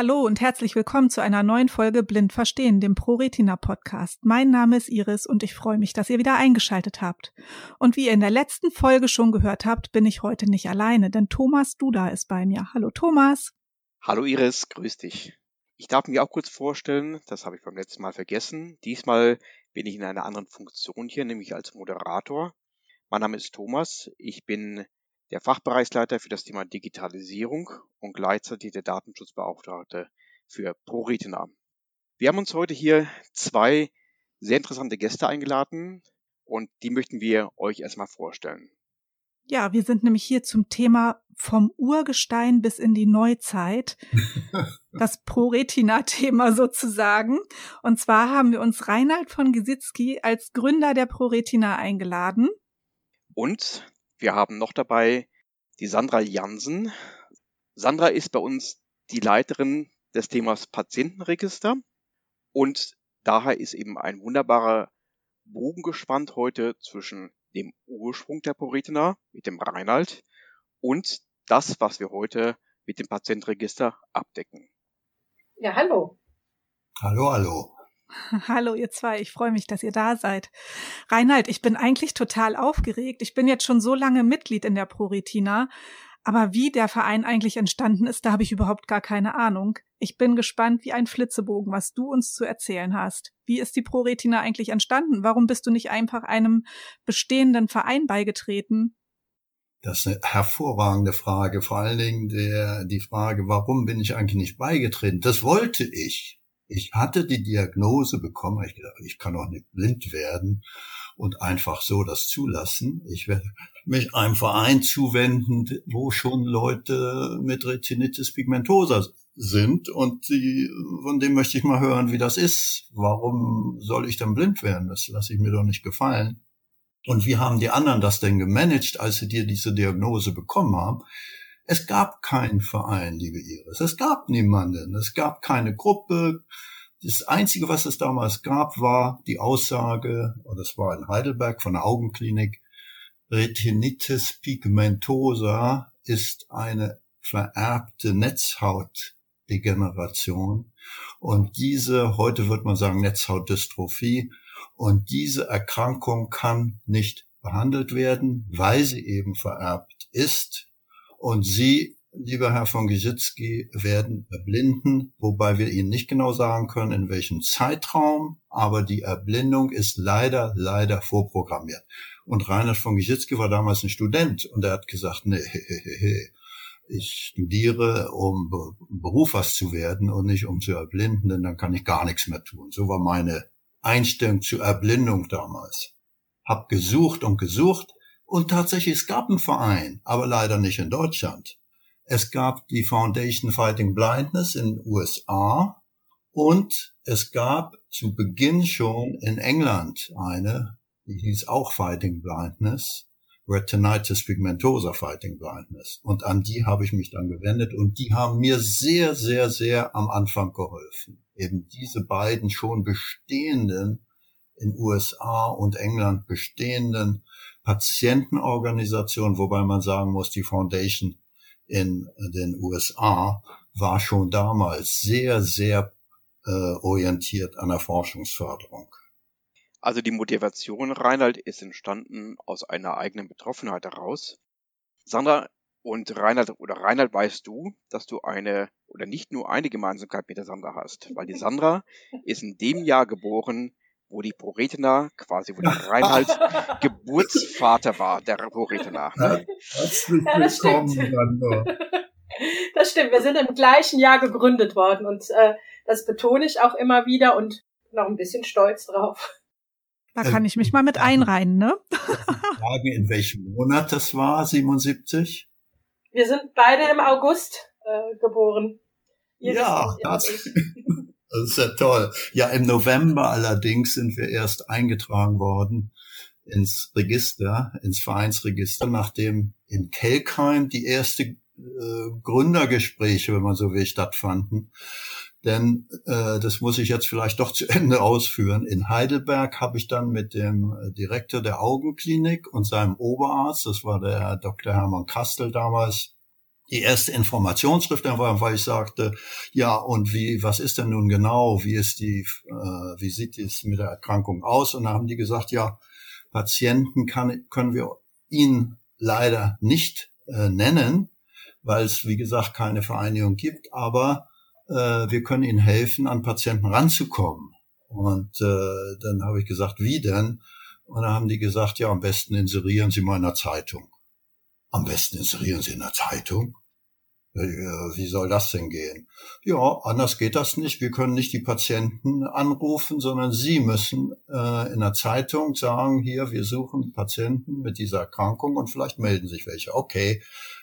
Hallo 0.00 0.20
und 0.20 0.40
herzlich 0.40 0.76
willkommen 0.76 1.10
zu 1.10 1.20
einer 1.20 1.42
neuen 1.42 1.68
Folge 1.68 2.04
Blind 2.04 2.32
Verstehen, 2.32 2.78
dem 2.78 2.94
ProRetina 2.94 3.56
Podcast. 3.56 4.20
Mein 4.22 4.48
Name 4.48 4.76
ist 4.76 4.88
Iris 4.88 5.26
und 5.26 5.42
ich 5.42 5.56
freue 5.56 5.76
mich, 5.76 5.92
dass 5.92 6.08
ihr 6.08 6.20
wieder 6.20 6.36
eingeschaltet 6.36 7.02
habt. 7.02 7.34
Und 7.80 7.96
wie 7.96 8.06
ihr 8.06 8.12
in 8.12 8.20
der 8.20 8.30
letzten 8.30 8.70
Folge 8.70 9.08
schon 9.08 9.32
gehört 9.32 9.64
habt, 9.64 9.90
bin 9.90 10.06
ich 10.06 10.22
heute 10.22 10.48
nicht 10.48 10.68
alleine, 10.68 11.10
denn 11.10 11.28
Thomas 11.28 11.76
Duda 11.78 12.10
ist 12.10 12.28
bei 12.28 12.46
mir. 12.46 12.72
Hallo 12.74 12.92
Thomas. 12.92 13.54
Hallo 14.00 14.24
Iris, 14.24 14.68
grüß 14.68 14.98
dich. 14.98 15.36
Ich 15.78 15.88
darf 15.88 16.06
mich 16.06 16.20
auch 16.20 16.30
kurz 16.30 16.48
vorstellen, 16.48 17.20
das 17.26 17.44
habe 17.44 17.56
ich 17.56 17.62
beim 17.62 17.76
letzten 17.76 18.02
Mal 18.02 18.12
vergessen. 18.12 18.78
Diesmal 18.84 19.40
bin 19.72 19.86
ich 19.86 19.96
in 19.96 20.04
einer 20.04 20.24
anderen 20.24 20.46
Funktion 20.46 21.08
hier, 21.08 21.24
nämlich 21.24 21.56
als 21.56 21.74
Moderator. 21.74 22.54
Mein 23.10 23.22
Name 23.22 23.36
ist 23.36 23.52
Thomas, 23.52 24.12
ich 24.16 24.44
bin 24.44 24.86
der 25.30 25.40
Fachbereichsleiter 25.40 26.20
für 26.20 26.28
das 26.28 26.44
Thema 26.44 26.64
Digitalisierung 26.64 27.70
und 27.98 28.14
gleichzeitig 28.14 28.72
der 28.72 28.82
Datenschutzbeauftragte 28.82 30.08
für 30.46 30.74
ProRetina. 30.86 31.46
Wir 32.16 32.28
haben 32.28 32.38
uns 32.38 32.54
heute 32.54 32.74
hier 32.74 33.08
zwei 33.32 33.90
sehr 34.40 34.56
interessante 34.56 34.96
Gäste 34.96 35.28
eingeladen 35.28 36.02
und 36.44 36.70
die 36.82 36.90
möchten 36.90 37.20
wir 37.20 37.50
euch 37.56 37.80
erstmal 37.80 38.06
vorstellen. 38.06 38.70
Ja, 39.50 39.72
wir 39.72 39.82
sind 39.82 40.02
nämlich 40.02 40.24
hier 40.24 40.42
zum 40.42 40.68
Thema 40.68 41.22
vom 41.34 41.72
Urgestein 41.76 42.60
bis 42.60 42.78
in 42.78 42.94
die 42.94 43.06
Neuzeit. 43.06 43.96
Das 44.90 45.22
ProRetina-Thema 45.22 46.52
sozusagen. 46.52 47.38
Und 47.84 48.00
zwar 48.00 48.30
haben 48.30 48.50
wir 48.50 48.60
uns 48.60 48.88
Reinhard 48.88 49.30
von 49.30 49.52
Gesitzki 49.52 50.18
als 50.22 50.52
Gründer 50.52 50.92
der 50.92 51.06
ProRetina 51.06 51.76
eingeladen. 51.76 52.48
Und 53.34 53.86
wir 54.18 54.34
haben 54.34 54.58
noch 54.58 54.72
dabei 54.72 55.28
die 55.80 55.86
Sandra 55.86 56.20
Jansen. 56.20 56.92
Sandra 57.74 58.08
ist 58.08 58.30
bei 58.30 58.40
uns 58.40 58.82
die 59.10 59.20
Leiterin 59.20 59.90
des 60.14 60.28
Themas 60.28 60.66
Patientenregister 60.66 61.76
und 62.52 62.96
daher 63.22 63.58
ist 63.58 63.74
eben 63.74 63.96
ein 63.96 64.20
wunderbarer 64.20 64.90
Bogen 65.44 65.82
gespannt 65.82 66.36
heute 66.36 66.76
zwischen 66.78 67.30
dem 67.54 67.72
Ursprung 67.86 68.42
der 68.42 68.54
Poretina 68.54 69.16
mit 69.32 69.46
dem 69.46 69.60
Reinhard 69.60 70.24
und 70.80 71.20
das, 71.46 71.80
was 71.80 72.00
wir 72.00 72.10
heute 72.10 72.56
mit 72.86 72.98
dem 72.98 73.06
Patientenregister 73.06 73.98
abdecken. 74.12 74.68
Ja, 75.56 75.74
hallo. 75.74 76.18
Hallo, 77.00 77.32
hallo. 77.32 77.77
Hallo 78.48 78.74
ihr 78.74 78.90
zwei, 78.90 79.20
ich 79.20 79.32
freue 79.32 79.50
mich, 79.50 79.66
dass 79.66 79.82
ihr 79.82 79.92
da 79.92 80.16
seid. 80.16 80.50
Reinhard, 81.08 81.48
ich 81.48 81.62
bin 81.62 81.76
eigentlich 81.76 82.14
total 82.14 82.56
aufgeregt. 82.56 83.22
Ich 83.22 83.34
bin 83.34 83.48
jetzt 83.48 83.64
schon 83.64 83.80
so 83.80 83.94
lange 83.94 84.24
Mitglied 84.24 84.64
in 84.64 84.74
der 84.74 84.86
ProRetina, 84.86 85.68
aber 86.24 86.52
wie 86.52 86.70
der 86.70 86.88
Verein 86.88 87.24
eigentlich 87.24 87.56
entstanden 87.56 88.06
ist, 88.06 88.26
da 88.26 88.32
habe 88.32 88.42
ich 88.42 88.52
überhaupt 88.52 88.86
gar 88.86 89.00
keine 89.00 89.34
Ahnung. 89.34 89.78
Ich 89.98 90.16
bin 90.16 90.36
gespannt 90.36 90.84
wie 90.84 90.92
ein 90.92 91.06
Flitzebogen, 91.06 91.72
was 91.72 91.92
du 91.92 92.12
uns 92.12 92.32
zu 92.32 92.44
erzählen 92.44 92.94
hast. 92.94 93.32
Wie 93.46 93.60
ist 93.60 93.76
die 93.76 93.82
ProRetina 93.82 94.40
eigentlich 94.40 94.68
entstanden? 94.68 95.22
Warum 95.22 95.46
bist 95.46 95.66
du 95.66 95.70
nicht 95.70 95.90
einfach 95.90 96.24
einem 96.24 96.64
bestehenden 97.04 97.68
Verein 97.68 98.06
beigetreten? 98.06 98.94
Das 99.80 100.00
ist 100.00 100.06
eine 100.06 100.20
hervorragende 100.22 101.12
Frage. 101.12 101.62
Vor 101.62 101.78
allen 101.78 101.98
Dingen 101.98 102.28
der, 102.28 102.84
die 102.84 103.00
Frage, 103.00 103.46
warum 103.46 103.86
bin 103.86 104.00
ich 104.00 104.16
eigentlich 104.16 104.36
nicht 104.36 104.58
beigetreten? 104.58 105.20
Das 105.20 105.42
wollte 105.42 105.84
ich. 105.84 106.38
Ich 106.68 106.92
hatte 106.92 107.26
die 107.26 107.42
Diagnose 107.42 108.20
bekommen, 108.20 108.64
ich 108.66 108.74
gedacht, 108.74 108.94
ich 109.04 109.18
kann 109.18 109.36
auch 109.36 109.48
nicht 109.48 109.64
blind 109.72 110.12
werden 110.12 110.62
und 111.16 111.40
einfach 111.40 111.80
so 111.80 112.04
das 112.04 112.28
zulassen. 112.28 113.02
Ich 113.08 113.26
werde 113.26 113.50
mich 113.86 114.14
einem 114.14 114.36
Verein 114.36 114.82
zuwenden, 114.82 115.66
wo 115.86 116.10
schon 116.10 116.44
Leute 116.44 117.38
mit 117.42 117.64
Retinitis 117.64 118.32
pigmentosa 118.34 119.06
sind 119.34 119.88
und 119.88 120.28
die, 120.28 120.68
von 121.02 121.20
dem 121.20 121.32
möchte 121.32 121.56
ich 121.56 121.64
mal 121.64 121.80
hören, 121.80 122.12
wie 122.12 122.18
das 122.18 122.36
ist. 122.36 122.90
Warum 122.92 123.78
soll 123.80 124.08
ich 124.08 124.16
dann 124.16 124.34
blind 124.34 124.62
werden? 124.62 124.88
Das 124.88 125.08
lasse 125.08 125.32
ich 125.32 125.40
mir 125.40 125.52
doch 125.52 125.64
nicht 125.64 125.82
gefallen. 125.82 126.40
Und 127.06 127.24
wie 127.24 127.38
haben 127.38 127.60
die 127.60 127.70
anderen 127.70 128.00
das 128.00 128.20
denn 128.20 128.38
gemanagt, 128.38 129.00
als 129.00 129.16
sie 129.16 129.28
dir 129.28 129.46
diese 129.46 129.72
Diagnose 129.72 130.32
bekommen 130.32 130.76
haben? 130.76 131.02
Es 131.70 131.86
gab 131.86 132.22
keinen 132.22 132.62
Verein, 132.62 133.18
liebe 133.18 133.38
Iris. 133.38 133.80
Es 133.80 133.98
gab 133.98 134.30
niemanden. 134.30 134.94
Es 134.94 135.12
gab 135.12 135.42
keine 135.42 135.76
Gruppe. 135.76 136.42
Das 137.02 137.20
Einzige, 137.28 137.68
was 137.68 137.84
es 137.84 137.98
damals 137.98 138.42
gab, 138.42 138.80
war 138.80 139.22
die 139.26 139.38
Aussage, 139.38 140.34
und 140.44 140.58
das 140.58 140.78
war 140.78 140.96
in 140.96 141.08
Heidelberg 141.08 141.60
von 141.60 141.74
der 141.74 141.84
Augenklinik, 141.84 142.62
Retinitis 143.30 144.40
pigmentosa 144.40 145.92
ist 146.04 146.46
eine 146.48 147.02
vererbte 147.20 148.14
Netzhautdegeneration. 148.14 150.72
Und 151.20 151.58
diese, 151.58 152.16
heute 152.16 152.48
wird 152.48 152.64
man 152.64 152.76
sagen 152.76 153.02
Netzhautdystrophie, 153.02 154.32
und 154.74 155.10
diese 155.10 155.48
Erkrankung 155.48 156.30
kann 156.30 156.80
nicht 156.86 157.26
behandelt 157.42 157.94
werden, 157.94 158.46
weil 158.56 158.84
sie 158.84 159.06
eben 159.06 159.34
vererbt 159.34 160.08
ist 160.12 160.67
und 161.18 161.44
Sie, 161.44 161.96
lieber 162.12 162.52
Herr 162.52 162.66
von 162.66 162.86
Gisitzky, 162.86 163.68
werden 163.72 164.26
erblinden, 164.30 165.12
wobei 165.18 165.58
wir 165.58 165.68
Ihnen 165.68 165.88
nicht 165.88 166.08
genau 166.08 166.32
sagen 166.32 166.68
können, 166.68 166.92
in 166.92 167.08
welchem 167.08 167.42
Zeitraum, 167.42 168.40
aber 168.48 168.82
die 168.82 169.02
Erblindung 169.02 169.70
ist 169.70 169.98
leider, 169.98 170.54
leider 170.56 171.02
vorprogrammiert. 171.02 171.84
Und 172.24 172.48
Reinhard 172.48 172.76
von 172.76 172.96
Gisitzky 172.96 173.36
war 173.36 173.48
damals 173.48 173.82
ein 173.82 173.88
Student 173.88 174.46
und 174.46 174.64
er 174.64 174.72
hat 174.72 174.86
gesagt, 174.86 175.22
nee, 175.26 175.42
ich 176.88 177.30
studiere, 177.32 178.12
um 178.12 178.48
Beruf 178.88 179.34
was 179.34 179.54
zu 179.54 179.72
werden 179.72 180.10
und 180.10 180.26
nicht 180.26 180.46
um 180.46 180.60
zu 180.60 180.72
erblinden, 180.72 181.28
denn 181.28 181.42
dann 181.42 181.56
kann 181.56 181.74
ich 181.74 181.84
gar 181.84 182.04
nichts 182.04 182.28
mehr 182.28 182.42
tun. 182.44 182.70
So 182.70 182.88
war 182.88 182.98
meine 182.98 183.44
Einstellung 183.82 184.40
zur 184.40 184.62
Erblindung 184.62 185.28
damals. 185.28 185.94
Hab 186.44 186.68
gesucht 186.68 187.24
und 187.24 187.38
gesucht, 187.38 187.92
und 188.28 188.50
tatsächlich, 188.50 188.94
es 188.94 189.06
gab 189.06 189.30
einen 189.30 189.38
Verein, 189.38 190.02
aber 190.04 190.26
leider 190.26 190.58
nicht 190.58 190.78
in 190.78 190.90
Deutschland. 190.90 191.58
Es 192.04 192.30
gab 192.30 192.68
die 192.68 192.84
Foundation 192.84 193.52
Fighting 193.52 193.94
Blindness 193.94 194.54
in 194.54 194.76
den 194.76 194.82
USA 194.84 195.82
und 196.32 196.94
es 197.04 197.32
gab 197.32 197.76
zu 197.88 198.14
Beginn 198.14 198.66
schon 198.66 199.14
in 199.22 199.38
England 199.38 200.12
eine, 200.18 200.76
die 201.06 201.16
hieß 201.18 201.48
auch 201.48 201.72
Fighting 201.72 202.20
Blindness, 202.20 203.08
Retinitis 203.48 204.26
Pigmentosa 204.26 204.92
Fighting 204.92 205.38
Blindness. 205.38 206.00
Und 206.02 206.22
an 206.24 206.42
die 206.42 206.66
habe 206.66 206.84
ich 206.84 206.92
mich 206.92 207.10
dann 207.10 207.28
gewendet 207.28 207.72
und 207.72 207.98
die 207.98 208.12
haben 208.12 208.40
mir 208.40 208.58
sehr, 208.58 209.14
sehr, 209.14 209.48
sehr 209.48 209.96
am 209.96 210.10
Anfang 210.10 210.52
geholfen. 210.52 211.24
Eben 211.34 211.66
diese 211.68 212.04
beiden 212.04 212.50
schon 212.50 212.84
bestehenden 212.84 214.04
in 214.60 214.76
USA 214.78 215.46
und 215.46 215.76
England 215.76 216.26
bestehenden 216.26 217.24
Patientenorganisation, 217.64 219.38
wobei 219.38 219.62
man 219.62 219.80
sagen 219.80 220.12
muss, 220.12 220.30
die 220.30 220.42
Foundation 220.42 221.18
in 221.66 222.08
den 222.34 222.56
USA 222.62 223.42
war 223.74 224.00
schon 224.00 224.30
damals 224.30 225.00
sehr, 225.00 225.42
sehr 225.42 225.92
äh, 226.46 226.50
orientiert 226.50 227.58
an 227.58 227.68
der 227.68 227.78
Forschungsförderung. 227.78 228.88
Also 229.80 230.00
die 230.00 230.10
Motivation, 230.10 230.92
Reinhard, 230.92 231.36
ist 231.36 231.62
entstanden 231.62 232.36
aus 232.46 232.64
einer 232.64 232.96
eigenen 232.96 233.28
Betroffenheit 233.28 233.84
heraus. 233.84 234.38
Sandra 235.04 235.48
und 235.82 236.16
Reinhard, 236.16 236.58
oder 236.58 236.74
Reinhard, 236.74 237.12
weißt 237.12 237.46
du, 237.46 237.74
dass 237.90 238.06
du 238.06 238.20
eine 238.22 238.68
oder 238.88 239.06
nicht 239.06 239.32
nur 239.32 239.50
eine 239.50 239.70
Gemeinsamkeit 239.70 240.26
mit 240.28 240.38
der 240.38 240.44
Sandra 240.44 240.74
hast, 240.74 241.10
weil 241.14 241.26
die 241.26 241.38
Sandra 241.38 241.84
ist 242.24 242.42
in 242.42 242.56
dem 242.56 242.84
Jahr 242.84 243.06
geboren, 243.06 243.74
wo 244.08 244.22
die 244.22 244.32
Proretena, 244.32 245.10
quasi 245.16 245.56
wo 245.56 245.60
der 245.60 245.72
Reinhard 245.88 246.80
Geburtsvater 246.80 247.98
war, 247.98 248.20
der 248.20 248.36
Proretena. 248.36 249.12
Ja, 249.16 249.40
herzlich 249.74 250.24
willkommen, 250.24 250.88
Sandra. 250.88 251.64
Das 252.74 252.92
stimmt, 252.92 253.10
wir 253.10 253.20
sind 253.20 253.36
im 253.36 253.52
gleichen 253.54 253.98
Jahr 253.98 254.20
gegründet 254.20 254.76
worden 254.76 255.06
und 255.06 255.24
äh, 255.30 255.54
das 255.86 256.06
betone 256.06 256.44
ich 256.44 256.60
auch 256.60 256.74
immer 256.74 257.04
wieder 257.04 257.36
und 257.36 257.64
noch 257.90 258.06
ein 258.06 258.14
bisschen 258.14 258.44
stolz 258.44 258.86
drauf. 258.86 259.40
Da 260.14 260.22
kann 260.22 260.44
ich 260.44 260.56
mich 260.56 260.72
mal 260.72 260.84
mit 260.84 260.98
einreihen, 260.98 261.58
ne? 261.58 261.74
Frage, 261.90 262.94
in 262.94 263.08
welchem 263.08 263.52
Monat 263.54 263.90
das 263.90 264.14
war, 264.14 264.44
77? 264.44 265.48
Wir 266.12 266.26
sind 266.26 266.54
beide 266.54 266.90
im 266.92 267.00
August 267.00 267.72
äh, 267.84 268.16
geboren. 268.18 268.78
Ihr 269.38 269.54
ja, 269.54 269.96
das, 270.02 270.26
das 271.30 271.50
ist 271.50 271.58
ja 271.58 271.68
toll. 271.68 272.12
Ja, 272.32 272.48
im 272.48 272.66
November 272.66 273.30
allerdings 273.30 273.94
sind 273.94 274.16
wir 274.16 274.28
erst 274.28 274.70
eingetragen 274.70 275.38
worden 275.38 275.92
ins 276.44 276.92
Register, 276.96 277.72
ins 277.82 278.00
Vereinsregister, 278.00 278.86
nachdem 278.86 279.52
in 279.66 279.90
Kelkheim 279.90 280.68
die 280.68 280.86
erste 280.86 281.22
äh, 281.22 281.36
Gründergespräche, 282.22 283.34
wenn 283.34 283.42
man 283.42 283.54
so 283.54 283.72
will, 283.72 283.86
stattfanden. 283.86 284.72
Denn 285.44 285.88
äh, 286.06 286.40
das 286.40 286.60
muss 286.60 286.78
ich 286.78 286.88
jetzt 286.88 287.06
vielleicht 287.06 287.38
doch 287.38 287.52
zu 287.52 287.68
Ende 287.68 288.00
ausführen. 288.00 288.66
In 288.66 288.88
Heidelberg 288.88 289.60
habe 289.60 289.78
ich 289.78 289.86
dann 289.86 290.08
mit 290.08 290.34
dem 290.34 290.74
Direktor 290.96 291.40
der 291.40 291.60
Augenklinik 291.60 292.52
und 292.52 292.64
seinem 292.64 292.96
Oberarzt, 292.96 293.66
das 293.66 293.84
war 293.84 294.00
der 294.00 294.36
Dr. 294.36 294.72
Hermann 294.72 295.06
Kastel 295.06 295.52
damals, 295.52 296.17
die 296.70 296.80
erste 296.80 297.12
Informationsschrift, 297.12 298.04
weil 298.04 298.54
ich 298.54 298.62
sagte, 298.62 299.14
ja, 299.52 299.74
und 299.76 300.12
wie, 300.12 300.42
was 300.42 300.60
ist 300.60 300.78
denn 300.78 300.90
nun 300.90 301.08
genau, 301.08 301.62
wie 301.64 301.74
ist 301.74 302.00
die, 302.00 302.26
äh, 302.46 303.00
wie 303.00 303.10
sieht 303.10 303.38
es 303.38 303.64
mit 303.64 303.78
der 303.78 303.86
Erkrankung 303.86 304.44
aus? 304.44 304.74
Und 304.74 304.84
da 304.84 304.90
haben 304.90 305.06
die 305.06 305.16
gesagt, 305.16 305.50
ja, 305.50 305.78
Patienten 306.30 307.06
kann, 307.06 307.46
können 307.48 307.72
wir 307.74 307.96
Ihnen 308.28 308.76
leider 308.98 309.56
nicht 309.60 310.10
äh, 310.26 310.50
nennen, 310.50 311.08
weil 311.62 311.84
es, 311.84 312.06
wie 312.06 312.16
gesagt, 312.16 312.54
keine 312.54 312.82
Vereinigung 312.82 313.36
gibt, 313.36 313.72
aber 313.72 314.28
äh, 314.68 314.74
wir 314.74 315.22
können 315.22 315.44
Ihnen 315.44 315.58
helfen, 315.58 316.06
an 316.06 316.22
Patienten 316.22 316.66
ranzukommen. 316.66 317.54
Und 317.88 318.40
äh, 318.42 318.96
dann 319.00 319.22
habe 319.24 319.40
ich 319.40 319.46
gesagt, 319.46 319.80
wie 319.80 320.00
denn? 320.00 320.42
Und 320.84 321.02
dann 321.02 321.12
haben 321.12 321.28
die 321.28 321.38
gesagt, 321.38 321.78
ja, 321.78 321.88
am 321.88 322.00
besten 322.00 322.34
inserieren 322.34 322.90
Sie 322.90 323.00
mal 323.00 323.16
in 323.16 323.22
der 323.22 323.34
Zeitung. 323.34 323.88
Am 324.70 324.84
besten 324.84 325.16
inserieren 325.16 325.62
Sie 325.62 325.72
in 325.72 325.80
der 325.80 325.92
Zeitung. 325.94 326.57
Wie 327.38 328.06
soll 328.06 328.28
das 328.28 328.50
denn 328.50 328.68
gehen? 328.68 329.08
Ja, 329.44 329.80
anders 329.84 330.18
geht 330.18 330.34
das 330.34 330.56
nicht. 330.56 330.80
Wir 330.80 330.90
können 330.90 331.14
nicht 331.14 331.32
die 331.32 331.40
Patienten 331.40 332.24
anrufen, 332.24 333.00
sondern 333.00 333.32
Sie 333.32 333.60
müssen 333.60 334.12
äh, 334.28 334.72
in 334.72 334.80
der 334.80 334.92
Zeitung 334.92 335.54
sagen, 335.54 336.00
hier, 336.00 336.30
wir 336.30 336.44
suchen 336.44 336.92
Patienten 336.92 337.60
mit 337.60 337.78
dieser 337.78 338.00
Erkrankung 338.00 338.56
und 338.56 338.68
vielleicht 338.68 338.98
melden 338.98 339.28
sich 339.28 339.46
welche. 339.46 339.74
Okay, 339.74 340.22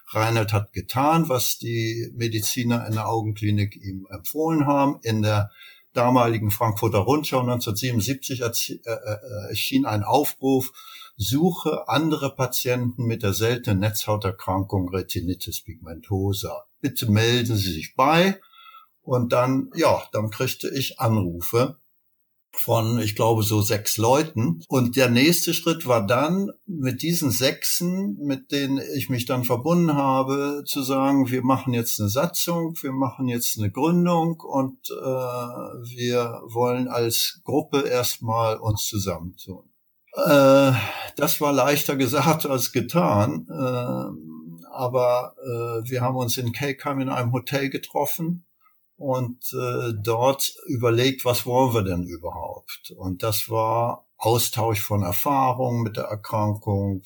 Reinhard 0.09 0.53
hat 0.53 0.73
getan, 0.73 1.29
was 1.29 1.57
die 1.57 2.11
Mediziner 2.15 2.85
in 2.87 2.93
der 2.93 3.07
Augenklinik 3.07 3.75
ihm 3.75 4.07
empfohlen 4.11 4.67
haben. 4.67 4.99
In 5.03 5.21
der 5.21 5.51
damaligen 5.93 6.51
Frankfurter 6.51 6.99
Rundschau 6.99 7.39
1977 7.39 8.41
äh, 8.41 8.91
äh, 8.91 9.49
erschien 9.49 9.85
ein 9.85 10.03
Aufruf, 10.03 10.71
suche 11.17 11.87
andere 11.87 12.35
Patienten 12.35 13.05
mit 13.05 13.23
der 13.23 13.33
seltenen 13.33 13.79
Netzhauterkrankung 13.79 14.89
Retinitis 14.89 15.63
pigmentosa. 15.63 16.65
Bitte 16.81 17.09
melden 17.11 17.55
Sie 17.55 17.71
sich 17.71 17.95
bei. 17.95 18.39
Und 19.01 19.33
dann, 19.33 19.69
ja, 19.75 20.03
dann 20.11 20.29
kriegte 20.31 20.69
ich 20.75 20.99
Anrufe 20.99 21.77
von, 22.57 22.99
ich 22.99 23.15
glaube, 23.15 23.43
so 23.43 23.61
sechs 23.61 23.97
Leuten. 23.97 24.61
Und 24.67 24.95
der 24.95 25.09
nächste 25.09 25.53
Schritt 25.53 25.85
war 25.85 26.05
dann, 26.05 26.51
mit 26.65 27.01
diesen 27.01 27.29
Sechsen, 27.29 28.17
mit 28.21 28.51
denen 28.51 28.81
ich 28.95 29.09
mich 29.09 29.25
dann 29.25 29.43
verbunden 29.43 29.93
habe, 29.93 30.63
zu 30.65 30.81
sagen, 30.81 31.29
wir 31.29 31.43
machen 31.43 31.73
jetzt 31.73 31.99
eine 31.99 32.09
Satzung, 32.09 32.75
wir 32.81 32.93
machen 32.93 33.27
jetzt 33.27 33.59
eine 33.59 33.71
Gründung 33.71 34.39
und 34.39 34.89
äh, 34.89 34.95
wir 34.95 36.41
wollen 36.45 36.87
als 36.87 37.41
Gruppe 37.43 37.81
erstmal 37.81 38.57
uns 38.57 38.87
zusammentun. 38.87 39.69
Äh, 40.15 40.71
das 41.15 41.41
war 41.41 41.53
leichter 41.53 41.95
gesagt 41.95 42.45
als 42.45 42.71
getan. 42.71 43.47
Äh, 43.49 44.69
aber 44.71 45.35
äh, 45.41 45.89
wir 45.89 46.01
haben 46.01 46.17
uns 46.17 46.37
in 46.37 46.51
Kelkheim 46.51 46.99
in 46.99 47.09
einem 47.09 47.31
Hotel 47.31 47.69
getroffen 47.69 48.45
und 48.97 49.53
dort 50.03 50.55
überlegt, 50.67 51.25
was 51.25 51.45
wollen 51.45 51.73
wir 51.73 51.83
denn 51.83 52.03
überhaupt? 52.03 52.93
Und 52.95 53.23
das 53.23 53.49
war 53.49 54.05
Austausch 54.15 54.79
von 54.79 55.03
Erfahrungen 55.03 55.83
mit 55.83 55.97
der 55.97 56.05
Erkrankung. 56.05 57.01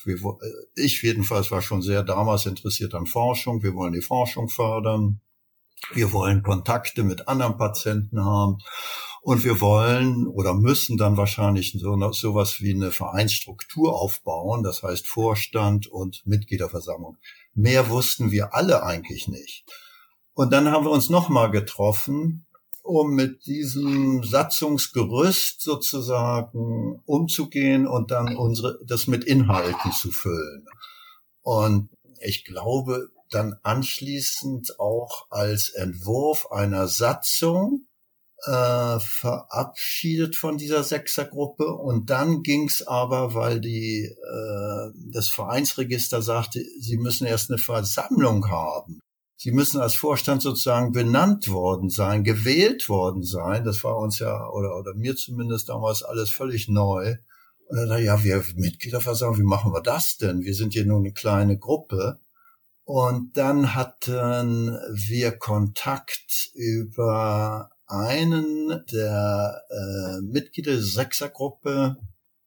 Ich 0.76 1.02
jedenfalls 1.02 1.50
war 1.50 1.64
schon 1.64 1.82
sehr 1.82 2.04
damals 2.04 2.46
interessiert 2.46 2.94
an 2.94 3.08
Forschung. 3.08 3.64
Wir 3.64 3.74
wollen 3.74 3.94
die 3.94 4.04
Forschung 4.04 4.50
fördern. 4.50 5.20
Wir 5.92 6.14
wollen 6.14 6.44
Kontakte 6.44 7.04
mit 7.04 7.28
anderen 7.28 7.58
Patienten 7.58 8.24
haben. 8.24 8.60
Und 9.22 9.44
wir 9.44 9.60
wollen 9.60 10.28
oder 10.28 10.54
müssen 10.54 10.98
dann 10.98 11.18
wahrscheinlich 11.18 11.76
so 11.78 12.12
sowas 12.12 12.62
wie 12.62 12.74
eine 12.74 12.92
Vereinsstruktur 12.92 13.94
aufbauen, 13.94 14.64
das 14.64 14.82
heißt 14.82 15.08
Vorstand 15.08 15.88
und 15.88 16.26
Mitgliederversammlung. 16.26 17.18
Mehr 17.54 17.90
wussten 17.90 18.32
wir 18.32 18.54
alle 18.54 18.84
eigentlich 18.84 19.28
nicht. 19.28 19.66
Und 20.34 20.54
dann 20.54 20.72
haben 20.72 20.86
wir 20.86 20.92
uns 20.92 21.10
nochmal 21.10 21.52
getroffen, 21.52 22.46
um 22.82 23.14
mit 23.14 23.46
diesem 23.46 24.24
Satzungsgerüst 24.24 25.62
sozusagen 25.62 27.02
umzugehen 27.06 27.86
und 27.88 28.12
dann 28.12 28.36
unsere, 28.38 28.80
das 28.86 29.08
mit 29.08 29.26
Inhalten 29.26 29.92
zu 29.92 30.12
füllen. 30.12 30.66
Und 31.42 31.90
ich 32.22 32.46
glaube, 32.46 33.10
dann 33.30 33.58
anschließend 33.64 34.80
auch 34.80 35.28
als 35.30 35.70
Entwurf 35.70 36.52
einer 36.52 36.88
Satzung 36.88 37.86
äh, 38.46 39.00
verabschiedet 39.00 40.36
von 40.36 40.58
dieser 40.58 40.84
Sechsergruppe 40.84 41.74
und 41.74 42.10
dann 42.10 42.42
ging's 42.42 42.82
aber, 42.82 43.34
weil 43.34 43.60
die 43.60 44.06
äh, 44.06 44.92
das 45.12 45.30
Vereinsregister 45.30 46.22
sagte, 46.22 46.64
sie 46.80 46.98
müssen 46.98 47.28
erst 47.28 47.52
eine 47.52 47.58
Versammlung 47.58 48.50
haben. 48.50 49.00
Sie 49.36 49.52
müssen 49.52 49.80
als 49.80 49.96
Vorstand 49.96 50.42
sozusagen 50.42 50.92
benannt 50.92 51.50
worden 51.50 51.90
sein, 51.90 52.24
gewählt 52.26 52.90
worden 52.90 53.24
sein. 53.24 53.64
Das 53.64 53.84
war 53.84 53.98
uns 53.98 54.20
ja 54.20 54.50
oder 54.50 54.78
oder 54.78 54.94
mir 54.96 55.16
zumindest 55.16 55.70
damals 55.70 56.04
alles 56.04 56.30
völlig 56.30 56.68
neu. 56.68 57.16
Und 57.68 57.78
dann 57.78 57.88
dachte 57.88 58.02
ich, 58.02 58.08
ja, 58.08 58.24
wir 58.24 58.44
Mitgliederversammlung, 58.56 59.40
wie 59.40 59.44
machen 59.44 59.72
wir 59.72 59.82
das 59.82 60.18
denn? 60.18 60.42
Wir 60.42 60.56
sind 60.56 60.74
hier 60.74 60.86
nur 60.86 61.00
eine 61.00 61.14
kleine 61.14 61.58
Gruppe. 61.58 62.20
Und 62.84 63.38
dann 63.38 63.76
hatten 63.76 64.78
wir 64.92 65.38
Kontakt 65.38 66.50
über 66.54 67.70
einen 67.90 68.86
der 68.92 69.62
äh, 69.70 70.22
Mitglieder 70.22 70.74
der 70.74 70.82
Sechsergruppe 70.82 71.98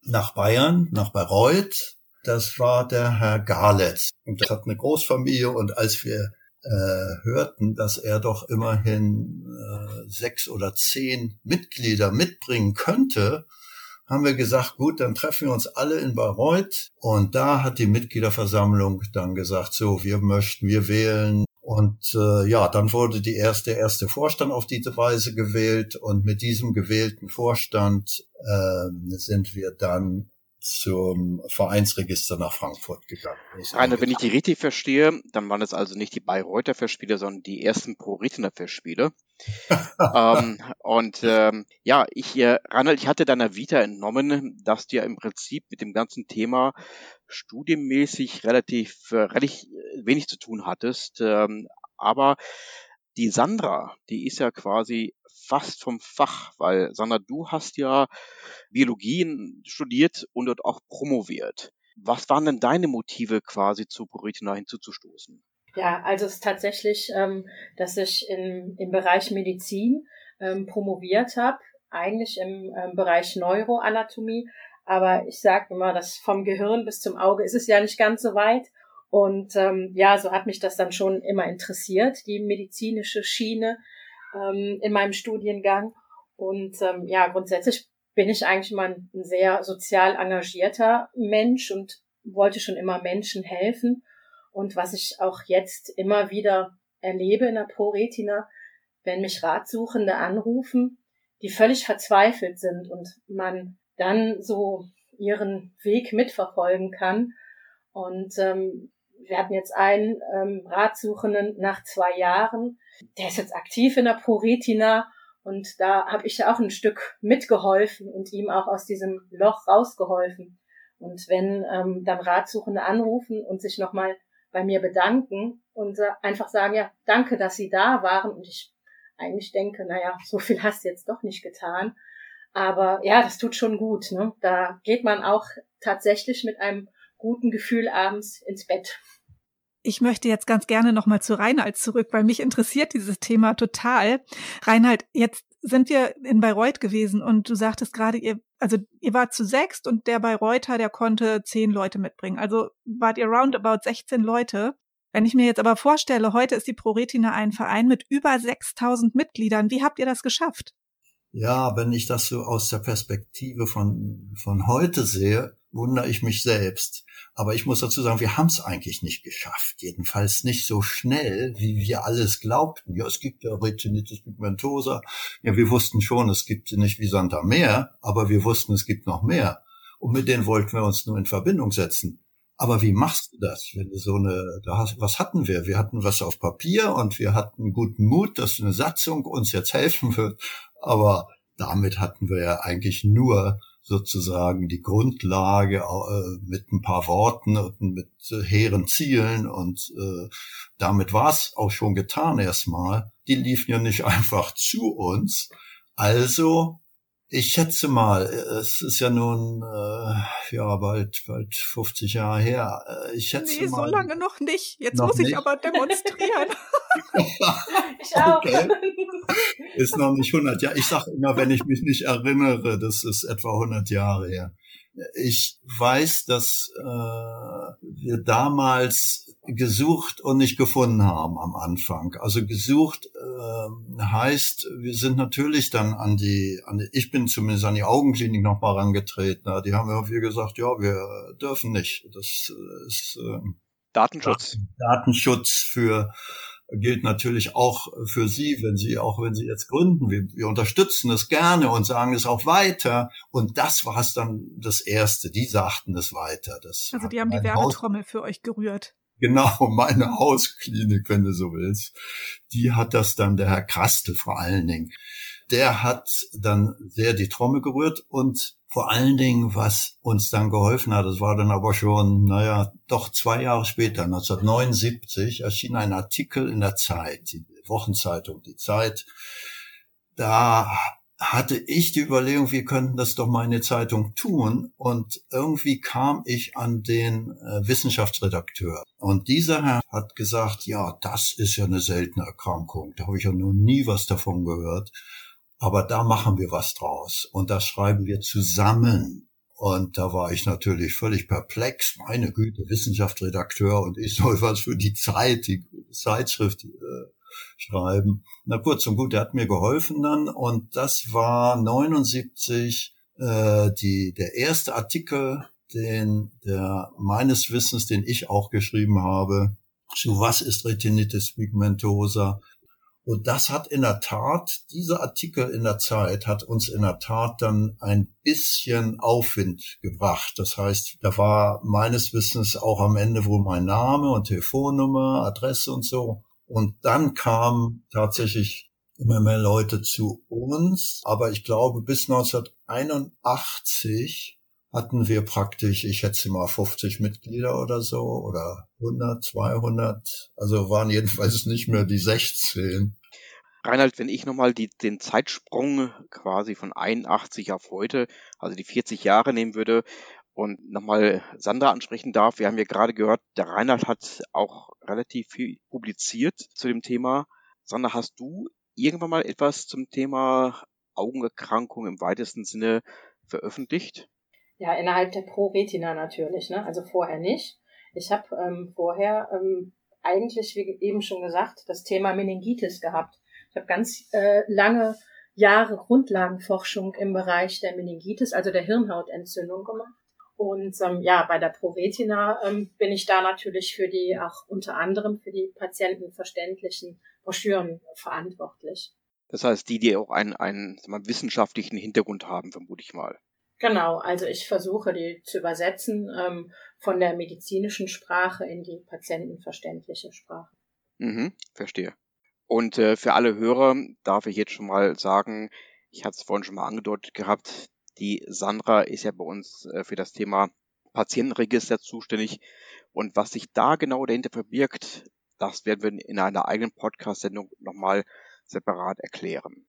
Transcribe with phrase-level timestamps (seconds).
[0.02, 1.96] nach Bayern, nach Bayreuth.
[2.24, 4.10] Das war der Herr Garletz.
[4.24, 5.50] Und das hat eine Großfamilie.
[5.50, 12.74] Und als wir äh, hörten, dass er doch immerhin äh, sechs oder zehn Mitglieder mitbringen
[12.74, 13.46] könnte,
[14.06, 16.90] haben wir gesagt, gut, dann treffen wir uns alle in Bayreuth.
[16.96, 22.66] Und da hat die Mitgliederversammlung dann gesagt, so, wir möchten, wir wählen und äh, ja,
[22.66, 25.94] dann wurde die erste, erste Vorstand auf diese Weise gewählt.
[25.94, 30.31] Und mit diesem gewählten Vorstand äh, sind wir dann
[30.62, 33.40] zum Vereinsregister nach Frankfurt gegangen.
[33.72, 37.42] Rainer, wenn ich die richtig verstehe, dann waren es also nicht die Bayreuther Festspiele, sondern
[37.42, 39.12] die ersten Pro-Retener Festspiele.
[40.14, 45.02] ähm, und ähm, ja, ich, äh, Reinhold, ich hatte deiner Vita entnommen, dass du ja
[45.02, 46.74] im Prinzip mit dem ganzen Thema
[47.26, 49.64] studienmäßig relativ, äh, relativ
[50.04, 51.20] wenig zu tun hattest.
[51.20, 51.66] Ähm,
[51.96, 52.36] aber
[53.16, 55.14] die Sandra, die ist ja quasi
[55.46, 58.06] fast vom Fach, weil Sandra, du hast ja
[58.70, 61.72] Biologien studiert und dort auch promoviert.
[61.96, 65.42] Was waren denn deine Motive quasi zu Buritina hinzuzustoßen?
[65.74, 70.06] Ja, also es ist tatsächlich, ähm, dass ich in, im Bereich Medizin
[70.40, 71.58] ähm, promoviert habe,
[71.90, 74.48] eigentlich im ähm, Bereich Neuroanatomie.
[74.84, 78.22] Aber ich sage immer, dass vom Gehirn bis zum Auge ist es ja nicht ganz
[78.22, 78.66] so weit.
[79.12, 83.76] Und ähm, ja, so hat mich das dann schon immer interessiert, die medizinische Schiene
[84.34, 85.92] ähm, in meinem Studiengang.
[86.36, 92.58] Und ähm, ja, grundsätzlich bin ich eigentlich mal ein sehr sozial engagierter Mensch und wollte
[92.58, 94.02] schon immer Menschen helfen.
[94.50, 96.70] Und was ich auch jetzt immer wieder
[97.02, 98.48] erlebe in der ProRetina,
[99.04, 100.96] wenn mich Ratsuchende anrufen,
[101.42, 104.86] die völlig verzweifelt sind und man dann so
[105.18, 107.34] ihren Weg mitverfolgen kann.
[107.92, 108.90] Und ähm,
[109.26, 112.78] wir hatten jetzt einen ähm, Ratsuchenden nach zwei Jahren,
[113.18, 115.10] der ist jetzt aktiv in der ProRetina
[115.44, 119.66] und da habe ich ja auch ein Stück mitgeholfen und ihm auch aus diesem Loch
[119.66, 120.58] rausgeholfen.
[120.98, 124.16] Und wenn ähm, dann Ratsuchende anrufen und sich nochmal
[124.52, 128.30] bei mir bedanken und einfach sagen, ja, danke, dass Sie da waren.
[128.30, 128.72] Und ich
[129.18, 131.96] eigentlich denke, naja, so viel hast du jetzt doch nicht getan.
[132.52, 134.12] Aber ja, das tut schon gut.
[134.12, 134.32] Ne?
[134.40, 135.46] Da geht man auch
[135.80, 139.00] tatsächlich mit einem guten Gefühl abends ins Bett.
[139.82, 144.24] Ich möchte jetzt ganz gerne nochmal zu Reinhard zurück, weil mich interessiert dieses Thema total.
[144.62, 149.32] Reinhard, jetzt sind wir in Bayreuth gewesen und du sagtest gerade, ihr, also ihr wart
[149.32, 152.38] zu sechst und der Bayreuther, der konnte zehn Leute mitbringen.
[152.38, 154.74] Also wart ihr roundabout 16 Leute.
[155.12, 159.14] Wenn ich mir jetzt aber vorstelle, heute ist die ProRetina ein Verein mit über 6000
[159.14, 159.70] Mitgliedern.
[159.70, 160.74] Wie habt ihr das geschafft?
[161.32, 166.42] Ja, wenn ich das so aus der Perspektive von, von heute sehe, wundere ich mich
[166.42, 167.04] selbst.
[167.34, 169.76] Aber ich muss dazu sagen, wir haben es eigentlich nicht geschafft.
[169.78, 172.94] Jedenfalls nicht so schnell, wie wir alles glaubten.
[172.94, 175.00] Ja, es gibt ja Retinitis pigmentosa.
[175.42, 177.50] Ja, wir wussten schon, es gibt nicht wie Sand am
[178.00, 179.62] aber wir wussten, es gibt noch mehr.
[179.98, 182.22] Und mit denen wollten wir uns nur in Verbindung setzen.
[182.58, 184.60] Aber wie machst du das, wenn du so eine,
[184.98, 185.66] was hatten wir?
[185.66, 189.72] Wir hatten was auf Papier und wir hatten guten Mut, dass eine Satzung uns jetzt
[189.72, 190.40] helfen wird.
[190.80, 197.56] Aber damit hatten wir ja eigentlich nur sozusagen die Grundlage äh, mit ein paar Worten
[197.56, 200.28] und mit äh, hehren Zielen und äh,
[200.78, 203.12] damit war's auch schon getan erstmal.
[203.26, 205.50] Die liefen ja nicht einfach zu uns.
[205.96, 206.81] Also
[207.34, 212.84] ich schätze mal, es ist ja nun äh, ja bald bald 50 Jahre her.
[212.86, 214.76] Äh, ich schätze nee, mal, so lange noch nicht.
[214.78, 216.48] Jetzt noch muss ich aber demonstrieren.
[218.02, 218.36] ich auch.
[218.36, 218.68] Okay.
[219.76, 220.78] Ist noch nicht 100 Jahre.
[220.78, 224.52] Ich sage immer, wenn ich mich nicht erinnere, das ist etwa 100 Jahre her.
[225.14, 232.14] Ich weiß, dass äh, wir damals gesucht und nicht gefunden haben am Anfang.
[232.20, 237.64] Also gesucht äh, heißt, wir sind natürlich dann an die, an die, ich bin zumindest
[237.64, 239.50] an die Augenklinik noch mal rangetreten.
[239.64, 242.06] Die haben irgendwie gesagt, ja, wir dürfen nicht.
[242.14, 242.52] Das
[242.86, 243.38] ist äh,
[243.92, 244.58] Datenschutz.
[244.78, 246.12] Datenschutz für
[246.74, 250.08] gilt natürlich auch für Sie, wenn Sie, auch wenn Sie jetzt gründen.
[250.08, 253.10] Wir, wir unterstützen es gerne und sagen es auch weiter.
[253.30, 255.30] Und das war es dann das Erste.
[255.30, 256.58] Die sagten es weiter.
[256.62, 258.94] Das also die haben die Werbetrommel Haus für euch gerührt.
[259.22, 261.96] Genau, meine Hausklinik, wenn du so willst.
[262.52, 264.92] Die hat das dann, der Herr Krastel vor allen Dingen.
[265.50, 270.94] Der hat dann sehr die Trommel gerührt und vor allen Dingen, was uns dann geholfen
[270.94, 276.48] hat, das war dann aber schon, naja, doch zwei Jahre später, 1979, erschien ein Artikel
[276.48, 279.04] in der Zeit, die Wochenzeitung, die Zeit.
[280.16, 280.72] Da
[281.22, 284.72] hatte ich die Überlegung, wir könnten das doch mal in der Zeitung tun.
[284.76, 288.82] Und irgendwie kam ich an den äh, Wissenschaftsredakteur.
[288.98, 292.94] Und dieser Herr hat gesagt, ja, das ist ja eine seltene Erkrankung.
[292.96, 294.90] Da habe ich ja noch nie was davon gehört.
[295.58, 299.28] Aber da machen wir was draus und das schreiben wir zusammen.
[299.54, 301.96] Und da war ich natürlich völlig perplex.
[301.98, 306.68] Meine Güte, Wissenschaftsredakteur und ich soll was für die Zeit, die Zeitschrift äh,
[307.56, 308.24] schreiben.
[308.44, 314.14] Na kurz und gut, der hat mir geholfen dann und das war 79 äh, die,
[314.16, 319.56] der erste Artikel, den der meines Wissens, den ich auch geschrieben habe,
[319.94, 322.40] zu was ist Retinitis pigmentosa,
[323.04, 327.00] und das hat in der Tat, dieser Artikel in der Zeit hat uns in der
[327.00, 330.34] Tat dann ein bisschen Aufwind gebracht.
[330.36, 335.72] Das heißt, da war meines Wissens auch am Ende wohl mein Name und Telefonnummer, Adresse
[335.72, 336.22] und so.
[336.46, 341.00] Und dann kamen tatsächlich immer mehr Leute zu uns.
[341.04, 344.38] Aber ich glaube, bis 1981
[344.72, 350.32] hatten wir praktisch, ich schätze mal 50 Mitglieder oder so oder 100, 200.
[350.36, 352.96] Also waren jedenfalls nicht mehr die 16.
[353.64, 358.08] Reinhard, wenn ich nochmal den Zeitsprung quasi von 81 auf heute,
[358.38, 359.84] also die 40 Jahre nehmen würde
[360.34, 362.38] und nochmal Sandra ansprechen darf.
[362.38, 367.26] Wir haben ja gerade gehört, der Reinhard hat auch relativ viel publiziert zu dem Thema.
[367.64, 372.80] Sandra, hast du irgendwann mal etwas zum Thema Augenerkrankung im weitesten Sinne
[373.26, 374.08] veröffentlicht?
[374.58, 376.64] Ja, innerhalb der Pro-Retina natürlich, ne?
[376.64, 377.58] also vorher nicht.
[377.94, 379.72] Ich habe ähm, vorher ähm,
[380.02, 383.16] eigentlich, wie eben schon gesagt, das Thema Meningitis gehabt.
[383.50, 384.96] Ich habe ganz äh, lange
[385.34, 390.01] Jahre Grundlagenforschung im Bereich der Meningitis, also der Hirnhautentzündung gemacht.
[390.42, 394.76] Und ähm, ja, bei der ProRetina ähm, bin ich da natürlich für die auch unter
[394.76, 398.92] anderem für die patientenverständlichen Broschüren verantwortlich.
[399.28, 403.20] Das heißt, die, die auch einen, einen mal, wissenschaftlichen Hintergrund haben, vermute ich mal.
[403.60, 410.12] Genau, also ich versuche die zu übersetzen ähm, von der medizinischen Sprache in die patientenverständliche
[410.12, 410.50] Sprache.
[410.98, 411.94] Mhm, verstehe.
[412.48, 415.50] Und äh, für alle Hörer darf ich jetzt schon mal sagen,
[415.92, 419.84] ich hatte es vorhin schon mal angedeutet gehabt, die Sandra ist ja bei uns äh,
[419.84, 420.50] für das Thema
[420.92, 422.40] Patientenregister zuständig
[422.92, 425.04] Und was sich da genau dahinter verbirgt,
[425.38, 428.04] das werden wir in einer eigenen Podcast-Sendung nochmal
[428.44, 429.66] separat erklären.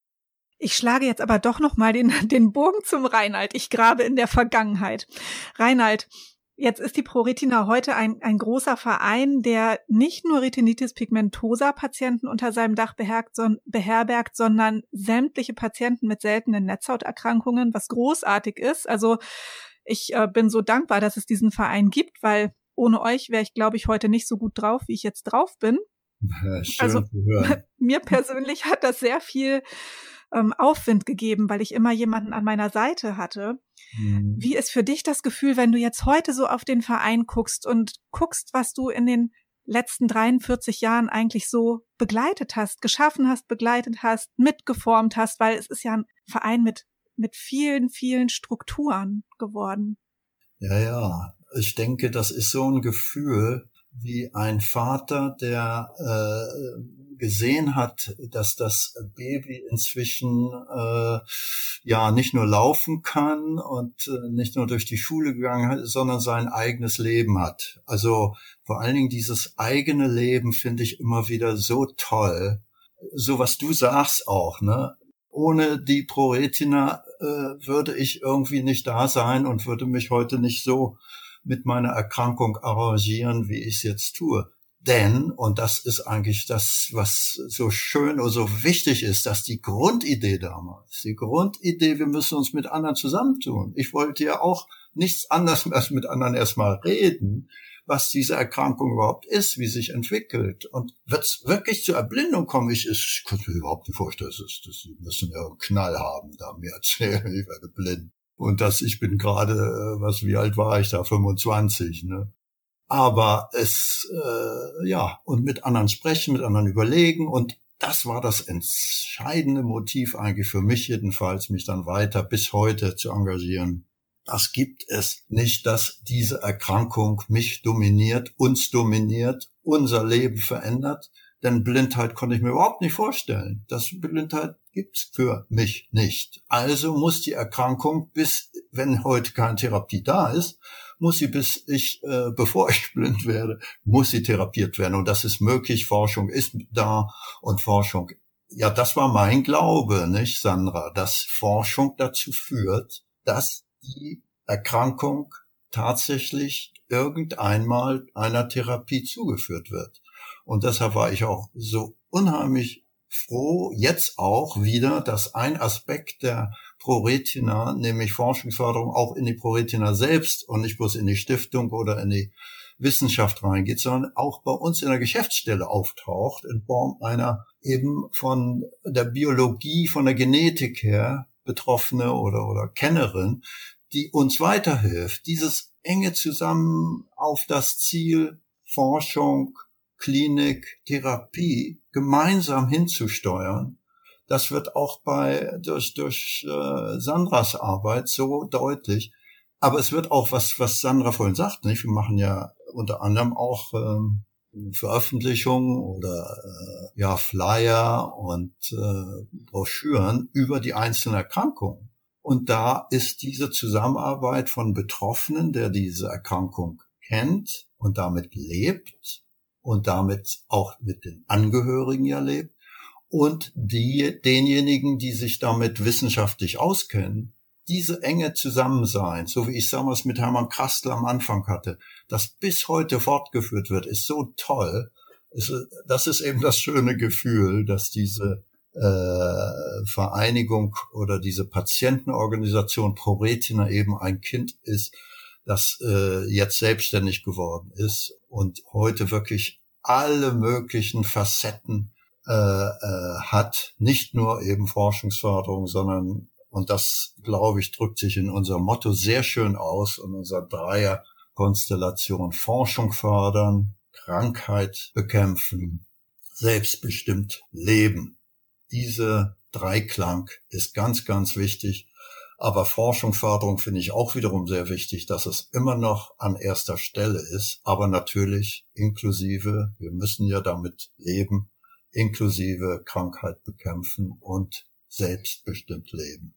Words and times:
Ich 0.58 0.76
schlage 0.76 1.06
jetzt 1.06 1.22
aber 1.22 1.40
doch 1.40 1.60
noch 1.60 1.78
mal 1.78 1.94
den, 1.94 2.14
den 2.28 2.52
Bogen 2.52 2.84
zum 2.84 3.06
Reinhard. 3.06 3.54
Ich 3.56 3.70
grabe 3.70 4.04
in 4.04 4.16
der 4.16 4.28
Vergangenheit. 4.28 5.08
Reinhard, 5.56 6.08
Jetzt 6.56 6.80
ist 6.80 6.96
die 6.98 7.04
ProRetina 7.04 7.66
heute 7.66 7.96
ein, 7.96 8.22
ein 8.22 8.38
großer 8.38 8.78
Verein, 8.78 9.42
der 9.42 9.80
nicht 9.88 10.24
nur 10.24 10.42
Retinitis 10.42 10.94
pigmentosa 10.94 11.72
Patienten 11.72 12.28
unter 12.28 12.52
seinem 12.52 12.76
Dach 12.76 12.96
beherbergt, 12.96 13.36
son, 13.36 13.58
beherbergt, 13.66 14.36
sondern 14.36 14.84
sämtliche 14.92 15.54
Patienten 15.54 16.08
mit 16.08 16.22
seltenen 16.22 16.66
Netzhauterkrankungen, 16.66 17.74
was 17.74 17.88
großartig 17.88 18.60
ist. 18.60 18.88
Also 18.88 19.18
ich 19.84 20.14
äh, 20.14 20.28
bin 20.28 20.50
so 20.50 20.62
dankbar, 20.62 21.02
dass 21.02 21.18
es 21.18 21.26
diesen 21.26 21.52
Verein 21.52 21.90
gibt, 21.90 22.22
weil 22.22 22.54
ohne 22.76 23.02
euch 23.02 23.30
wäre 23.30 23.42
ich, 23.42 23.54
glaube 23.54 23.78
ich, 23.78 23.88
heute 23.88 24.08
nicht 24.08 24.28
so 24.28 24.38
gut 24.38 24.54
drauf, 24.56 24.84
wie 24.88 24.94
ich 24.94 25.04
jetzt 25.04 25.24
drauf 25.24 25.58
bin. 25.60 25.80
Ja, 26.22 26.64
schön 26.64 26.84
also 26.84 27.02
mir 27.78 28.00
persönlich 28.00 28.66
hat 28.66 28.84
das 28.84 29.00
sehr 29.00 29.22
viel 29.22 29.64
ähm, 30.34 30.54
Aufwind 30.58 31.06
gegeben, 31.06 31.50
weil 31.50 31.62
ich 31.62 31.74
immer 31.74 31.92
jemanden 31.92 32.34
an 32.34 32.44
meiner 32.44 32.70
Seite 32.70 33.18
hatte. 33.18 33.60
Mhm. 33.98 34.36
Wie 34.38 34.56
ist 34.56 34.72
für 34.72 34.84
dich 34.84 35.04
das 35.04 35.22
Gefühl, 35.22 35.58
wenn 35.58 35.72
du 35.72 35.78
jetzt 35.78 36.06
heute 36.06 36.34
so 36.34 36.48
auf 36.48 36.66
den 36.66 36.82
Verein 36.82 37.26
guckst 37.26 37.66
und 37.66 37.94
guckst, 38.12 38.50
was 38.54 38.74
du 38.74 38.90
in 38.90 39.06
den 39.06 39.32
letzten 39.66 40.08
43 40.08 40.82
Jahren 40.82 41.10
eigentlich 41.10 41.50
so 41.50 41.86
begleitet 41.98 42.56
hast, 42.56 42.82
geschaffen 42.82 43.30
hast, 43.30 43.48
begleitet 43.48 44.04
hast, 44.04 44.30
mitgeformt 44.38 45.16
hast, 45.16 45.40
weil 45.40 45.58
es 45.58 45.68
ist 45.68 45.84
ja 45.84 45.94
ein 45.94 46.06
Verein 46.30 46.64
mit, 46.64 46.86
mit 47.16 47.36
vielen, 47.36 47.90
vielen 47.90 48.30
Strukturen 48.30 49.24
geworden. 49.38 49.98
Ja, 50.60 50.80
ja. 50.80 51.36
Ich 51.56 51.76
denke, 51.76 52.10
das 52.10 52.32
ist 52.32 52.50
so 52.50 52.70
ein 52.70 52.82
Gefühl 52.82 53.70
wie 54.02 54.30
ein 54.34 54.60
Vater, 54.60 55.36
der 55.40 55.90
äh, 55.98 56.82
gesehen 57.18 57.76
hat, 57.76 58.16
dass 58.32 58.56
das 58.56 58.96
Baby 59.16 59.64
inzwischen 59.70 60.52
äh, 60.52 61.20
ja 61.84 62.12
nicht 62.12 62.34
nur 62.34 62.46
laufen 62.46 63.02
kann 63.02 63.60
und 63.60 64.08
äh, 64.08 64.30
nicht 64.30 64.56
nur 64.56 64.68
durch 64.68 64.86
die 64.86 64.98
Schule 64.98 65.34
gegangen 65.34 65.70
hat, 65.70 65.80
sondern 65.84 66.20
sein 66.20 66.48
eigenes 66.48 66.98
Leben 66.98 67.40
hat. 67.40 67.82
Also 67.86 68.36
vor 68.64 68.82
allen 68.82 68.96
Dingen 68.96 69.10
dieses 69.10 69.58
eigene 69.58 70.08
Leben 70.08 70.54
finde 70.54 70.84
ich 70.84 71.00
immer 71.00 71.30
wieder 71.30 71.56
so 71.56 71.86
toll. 71.98 72.62
So 73.14 73.40
was 73.40 73.58
du 73.58 73.74
sagst 73.74 74.28
auch, 74.28 74.62
ne? 74.62 74.96
Ohne 75.30 75.82
die 75.82 76.04
ProRetina 76.04 77.04
äh, 77.20 77.26
würde 77.26 77.98
ich 77.98 78.22
irgendwie 78.22 78.62
nicht 78.62 78.86
da 78.86 79.08
sein 79.08 79.48
und 79.48 79.66
würde 79.66 79.86
mich 79.86 80.12
heute 80.12 80.38
nicht 80.40 80.64
so 80.64 80.98
mit 81.44 81.66
meiner 81.66 81.90
Erkrankung 81.90 82.58
arrangieren, 82.58 83.50
wie 83.50 83.64
ich 83.64 83.78
es 83.78 83.84
jetzt 83.84 84.16
tue. 84.16 84.50
Denn, 84.86 85.32
und 85.32 85.60
das 85.60 85.80
ist 85.80 86.02
eigentlich 86.02 86.46
das, 86.46 86.90
was 86.92 87.40
so 87.48 87.70
schön 87.70 88.20
oder 88.20 88.30
so 88.30 88.64
wichtig 88.64 89.04
ist, 89.04 89.26
dass 89.26 89.44
die 89.44 89.62
Grundidee 89.62 90.40
damals, 90.40 91.02
die 91.04 91.16
Grundidee, 91.16 92.00
wir 92.00 92.08
müssen 92.08 92.38
uns 92.38 92.52
mit 92.52 92.68
anderen 92.68 92.96
zusammentun. 92.96 93.72
Ich 93.78 93.94
wollte 93.94 94.26
ja 94.26 94.42
auch 94.42 94.68
nichts 94.94 95.32
anderes 95.32 95.66
als 95.72 95.92
mit 95.92 96.06
anderen 96.06 96.36
erstmal 96.36 96.76
reden, 96.84 97.50
was 97.86 98.10
diese 98.10 98.36
Erkrankung 98.36 98.92
überhaupt 98.94 99.26
ist, 99.26 99.58
wie 99.58 99.68
sich 99.68 99.92
entwickelt. 99.92 100.66
Und 100.66 100.94
wird 101.06 101.24
es 101.24 101.44
wirklich 101.46 101.84
zur 101.84 101.96
Erblindung 101.96 102.46
kommen, 102.46 102.70
ich, 102.70 102.88
ich 102.90 103.24
könnte 103.26 103.52
mir 103.52 103.58
überhaupt 103.58 103.88
nicht 103.88 103.98
vorstellen, 103.98 104.32
dass, 104.32 104.62
dass 104.66 104.82
sie 104.82 104.98
müssen 105.00 105.32
ja 105.32 105.46
einen 105.46 105.58
Knall 105.60 105.98
haben, 105.98 106.32
da 106.38 106.54
mir 106.58 106.72
erzählen, 106.76 107.26
ich 107.26 107.48
werde 107.48 107.70
blind. 107.74 108.12
Und 108.36 108.62
dass 108.62 108.82
ich 108.82 109.00
bin 109.00 109.18
gerade, 109.18 109.54
äh, 109.54 110.02
was, 110.02 110.24
wie 110.24 110.38
alt 110.38 110.58
war 110.58 110.80
ich 110.80 110.90
da? 110.90 111.04
25, 111.04 112.04
ne? 112.04 112.32
aber 112.88 113.50
es, 113.54 114.08
äh, 114.14 114.88
ja, 114.88 115.20
und 115.24 115.44
mit 115.44 115.64
anderen 115.64 115.90
sprechen, 115.90 116.34
mit 116.34 116.44
anderen 116.44 116.68
überlegen 116.68 117.28
und 117.28 117.58
das 117.80 118.06
war 118.06 118.22
das 118.22 118.42
entscheidende 118.42 119.64
Motiv 119.64 120.16
eigentlich 120.16 120.48
für 120.48 120.62
mich 120.62 120.88
jedenfalls, 120.88 121.50
mich 121.50 121.66
dann 121.66 121.86
weiter 121.86 122.24
bis 122.24 122.54
heute 122.54 122.96
zu 122.96 123.12
engagieren. 123.12 123.88
Das 124.26 124.54
gibt 124.54 124.86
es 124.88 125.26
nicht, 125.28 125.66
dass 125.66 126.02
diese 126.08 126.42
Erkrankung 126.42 127.24
mich 127.28 127.62
dominiert, 127.62 128.32
uns 128.38 128.70
dominiert, 128.70 129.52
unser 129.64 130.06
Leben 130.06 130.38
verändert, 130.38 131.12
denn 131.42 131.64
Blindheit 131.66 132.16
konnte 132.16 132.36
ich 132.36 132.42
mir 132.42 132.52
überhaupt 132.52 132.82
nicht 132.82 132.94
vorstellen. 132.94 133.66
Das 133.68 133.90
Blindheit 133.92 134.56
gibt's 134.74 135.10
für 135.14 135.46
mich 135.50 135.88
nicht. 135.92 136.42
Also 136.50 136.94
muss 136.94 137.22
die 137.22 137.32
Erkrankung, 137.32 138.10
bis 138.14 138.52
wenn 138.72 139.04
heute 139.04 139.32
keine 139.32 139.56
Therapie 139.56 140.04
da 140.04 140.32
ist, 140.32 140.60
muss 141.00 141.18
sie 141.18 141.28
bis 141.28 141.64
ich, 141.68 142.02
äh, 142.04 142.32
bevor 142.36 142.70
ich 142.70 142.94
blind 142.94 143.26
werde, 143.26 143.60
muss 143.84 144.12
sie 144.12 144.24
therapiert 144.24 144.78
werden. 144.80 144.96
Und 144.96 145.08
das 145.08 145.24
ist 145.24 145.42
möglich. 145.42 145.86
Forschung 145.86 146.30
ist 146.30 146.56
da 146.72 147.08
und 147.42 147.62
Forschung. 147.62 148.12
Ja, 148.50 148.70
das 148.70 148.96
war 148.96 149.08
mein 149.08 149.44
Glaube, 149.44 150.08
nicht, 150.08 150.40
Sandra, 150.40 150.92
dass 150.92 151.26
Forschung 151.28 151.96
dazu 151.98 152.32
führt, 152.32 153.04
dass 153.24 153.66
die 153.82 154.24
Erkrankung 154.46 155.34
tatsächlich 155.72 156.74
irgendeinmal 156.88 158.06
einer 158.14 158.48
Therapie 158.48 159.04
zugeführt 159.04 159.72
wird. 159.72 160.02
Und 160.46 160.64
deshalb 160.64 160.94
war 160.94 161.12
ich 161.12 161.24
auch 161.24 161.50
so 161.56 161.96
unheimlich 162.10 162.83
froh, 163.14 163.72
jetzt 163.76 164.18
auch 164.18 164.62
wieder, 164.62 165.02
dass 165.02 165.36
ein 165.36 165.60
Aspekt 165.60 166.24
der 166.24 166.52
ProRetina, 166.80 167.74
nämlich 167.74 168.14
Forschungsförderung, 168.14 168.94
auch 168.94 169.16
in 169.16 169.26
die 169.26 169.36
ProRetina 169.36 169.94
selbst 169.94 170.48
und 170.48 170.62
nicht 170.62 170.78
bloß 170.78 170.96
in 170.96 171.06
die 171.06 171.16
Stiftung 171.16 171.72
oder 171.72 172.02
in 172.02 172.10
die 172.10 172.32
Wissenschaft 172.78 173.44
reingeht, 173.44 173.80
sondern 173.80 174.12
auch 174.16 174.42
bei 174.44 174.52
uns 174.52 174.82
in 174.82 174.90
der 174.90 175.00
Geschäftsstelle 175.00 175.68
auftaucht, 175.68 176.44
in 176.46 176.64
Form 176.66 176.98
einer 177.02 177.46
eben 177.62 178.10
von 178.12 178.64
der 178.84 179.06
Biologie, 179.06 179.88
von 179.88 180.06
der 180.06 180.16
Genetik 180.16 180.84
her 180.84 181.28
Betroffene 181.46 182.14
oder, 182.14 182.48
oder 182.48 182.68
Kennerin, 182.68 183.44
die 183.94 184.10
uns 184.12 184.40
weiterhilft, 184.40 185.28
dieses 185.28 185.74
enge 185.84 186.14
Zusammen 186.14 187.08
auf 187.16 187.46
das 187.48 187.78
Ziel 187.78 188.42
Forschung, 188.66 189.58
Klinik, 189.98 190.82
Therapie 190.86 191.82
gemeinsam 191.92 192.68
hinzusteuern 192.70 193.78
das 194.28 194.52
wird 194.52 194.76
auch 194.76 195.02
bei 195.02 195.58
durch 195.62 195.94
durch 195.94 196.46
äh, 196.48 197.00
Sandras 197.00 197.56
Arbeit 197.56 198.10
so 198.10 198.46
deutlich. 198.46 199.12
Aber 199.60 199.80
es 199.80 199.92
wird 199.92 200.12
auch 200.12 200.32
was 200.32 200.56
was 200.60 200.80
Sandra 200.80 201.12
vorhin 201.12 201.36
sagt, 201.36 201.66
nicht? 201.66 201.84
Wir 201.84 201.92
machen 201.92 202.18
ja 202.18 202.52
unter 202.74 203.02
anderem 203.02 203.36
auch 203.36 203.74
ähm, 203.74 204.24
Veröffentlichungen 204.72 205.78
oder 205.78 206.38
äh, 206.44 207.00
ja 207.00 207.18
Flyer 207.18 208.18
und 208.18 208.56
äh, 208.72 209.26
Broschüren 209.52 210.30
über 210.34 210.60
die 210.60 210.74
einzelnen 210.74 211.18
Erkrankungen. 211.18 211.90
Und 212.22 212.50
da 212.50 212.88
ist 212.90 213.22
diese 213.22 213.52
Zusammenarbeit 213.52 214.50
von 214.50 214.74
Betroffenen, 214.74 215.52
der 215.52 215.70
diese 215.70 216.08
Erkrankung 216.08 216.82
kennt 217.06 217.68
und 217.78 217.98
damit 217.98 218.34
lebt 218.34 219.22
und 219.64 219.88
damit 219.88 220.42
auch 220.48 220.76
mit 220.80 221.06
den 221.06 221.24
Angehörigen 221.28 222.06
ja 222.06 222.20
lebt, 222.20 222.54
und 223.14 223.52
die, 223.54 224.20
denjenigen, 224.26 224.98
die 224.98 225.12
sich 225.12 225.38
damit 225.38 225.86
wissenschaftlich 225.86 226.58
auskennen, 226.58 227.34
diese 227.68 228.02
enge 228.02 228.34
Zusammensein, 228.34 229.28
so 229.28 229.48
wie 229.48 229.56
ich 229.56 229.70
damals 229.70 230.04
mit 230.04 230.18
Hermann 230.18 230.50
Krastl 230.50 230.90
am 230.90 231.06
Anfang 231.06 231.46
hatte, 231.46 231.78
das 232.08 232.28
bis 232.28 232.68
heute 232.68 233.00
fortgeführt 233.00 233.70
wird, 233.70 233.86
ist 233.86 234.08
so 234.08 234.34
toll. 234.36 234.92
Das 235.88 236.08
ist 236.08 236.22
eben 236.22 236.42
das 236.42 236.58
schöne 236.58 236.98
Gefühl, 236.98 237.66
dass 237.66 237.92
diese 237.92 238.44
äh, 238.74 239.86
Vereinigung 239.86 240.76
oder 240.92 241.20
diese 241.20 241.46
Patientenorganisation 241.46 242.96
ProRetina 242.96 243.70
eben 243.70 243.96
ein 243.96 244.22
Kind 244.22 244.56
ist, 244.64 244.92
das 245.46 245.78
äh, 245.86 246.26
jetzt 246.34 246.58
selbstständig 246.58 247.24
geworden 247.24 247.72
ist 247.76 248.16
und 248.34 248.64
heute 248.74 249.12
wirklich 249.12 249.62
alle 249.84 250.34
möglichen 250.34 251.04
Facetten 251.04 251.94
äh, 252.28 252.34
äh, 252.34 253.20
hat, 253.22 253.74
nicht 253.78 254.16
nur 254.16 254.42
eben 254.42 254.68
Forschungsförderung, 254.68 255.68
sondern, 255.68 256.30
und 256.50 256.72
das, 256.72 257.14
glaube 257.22 257.60
ich, 257.60 257.72
drückt 257.72 258.00
sich 258.00 258.18
in 258.18 258.32
unserem 258.32 258.64
Motto 258.64 258.92
sehr 258.92 259.22
schön 259.22 259.56
aus, 259.56 260.00
in 260.00 260.16
unserer 260.16 260.48
Dreierkonstellation 260.48 262.32
Forschung 262.32 262.92
fördern, 262.92 263.76
Krankheit 263.92 264.92
bekämpfen, 264.96 265.86
selbstbestimmt 266.34 267.44
leben. 267.52 268.18
Diese 268.72 269.36
Dreiklang 269.52 270.32
ist 270.50 270.74
ganz, 270.74 271.06
ganz 271.06 271.36
wichtig. 271.36 271.88
Aber 272.38 272.66
Forschung, 272.66 273.14
Förderung 273.14 273.58
finde 273.58 273.80
ich 273.80 273.92
auch 273.92 274.16
wiederum 274.16 274.48
sehr 274.48 274.70
wichtig, 274.70 275.06
dass 275.06 275.26
es 275.26 275.50
immer 275.54 275.76
noch 275.76 276.14
an 276.18 276.36
erster 276.36 276.78
Stelle 276.78 277.20
ist, 277.20 277.62
aber 277.64 277.88
natürlich 277.88 278.66
inklusive, 278.74 279.74
wir 279.80 279.92
müssen 279.92 280.28
ja 280.28 280.42
damit 280.42 280.92
leben, 280.98 281.50
inklusive 281.92 282.82
Krankheit 282.86 283.44
bekämpfen 283.44 284.18
und 284.20 284.66
selbstbestimmt 284.88 285.92
leben. 285.92 286.36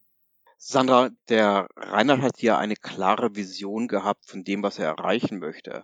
Sandra, 0.57 1.09
der 1.29 1.67
Reinhard 1.75 2.21
hat 2.21 2.41
ja 2.41 2.57
eine 2.57 2.75
klare 2.75 3.35
Vision 3.35 3.87
gehabt 3.87 4.25
von 4.25 4.43
dem, 4.43 4.63
was 4.63 4.79
er 4.79 4.87
erreichen 4.87 5.39
möchte. 5.39 5.83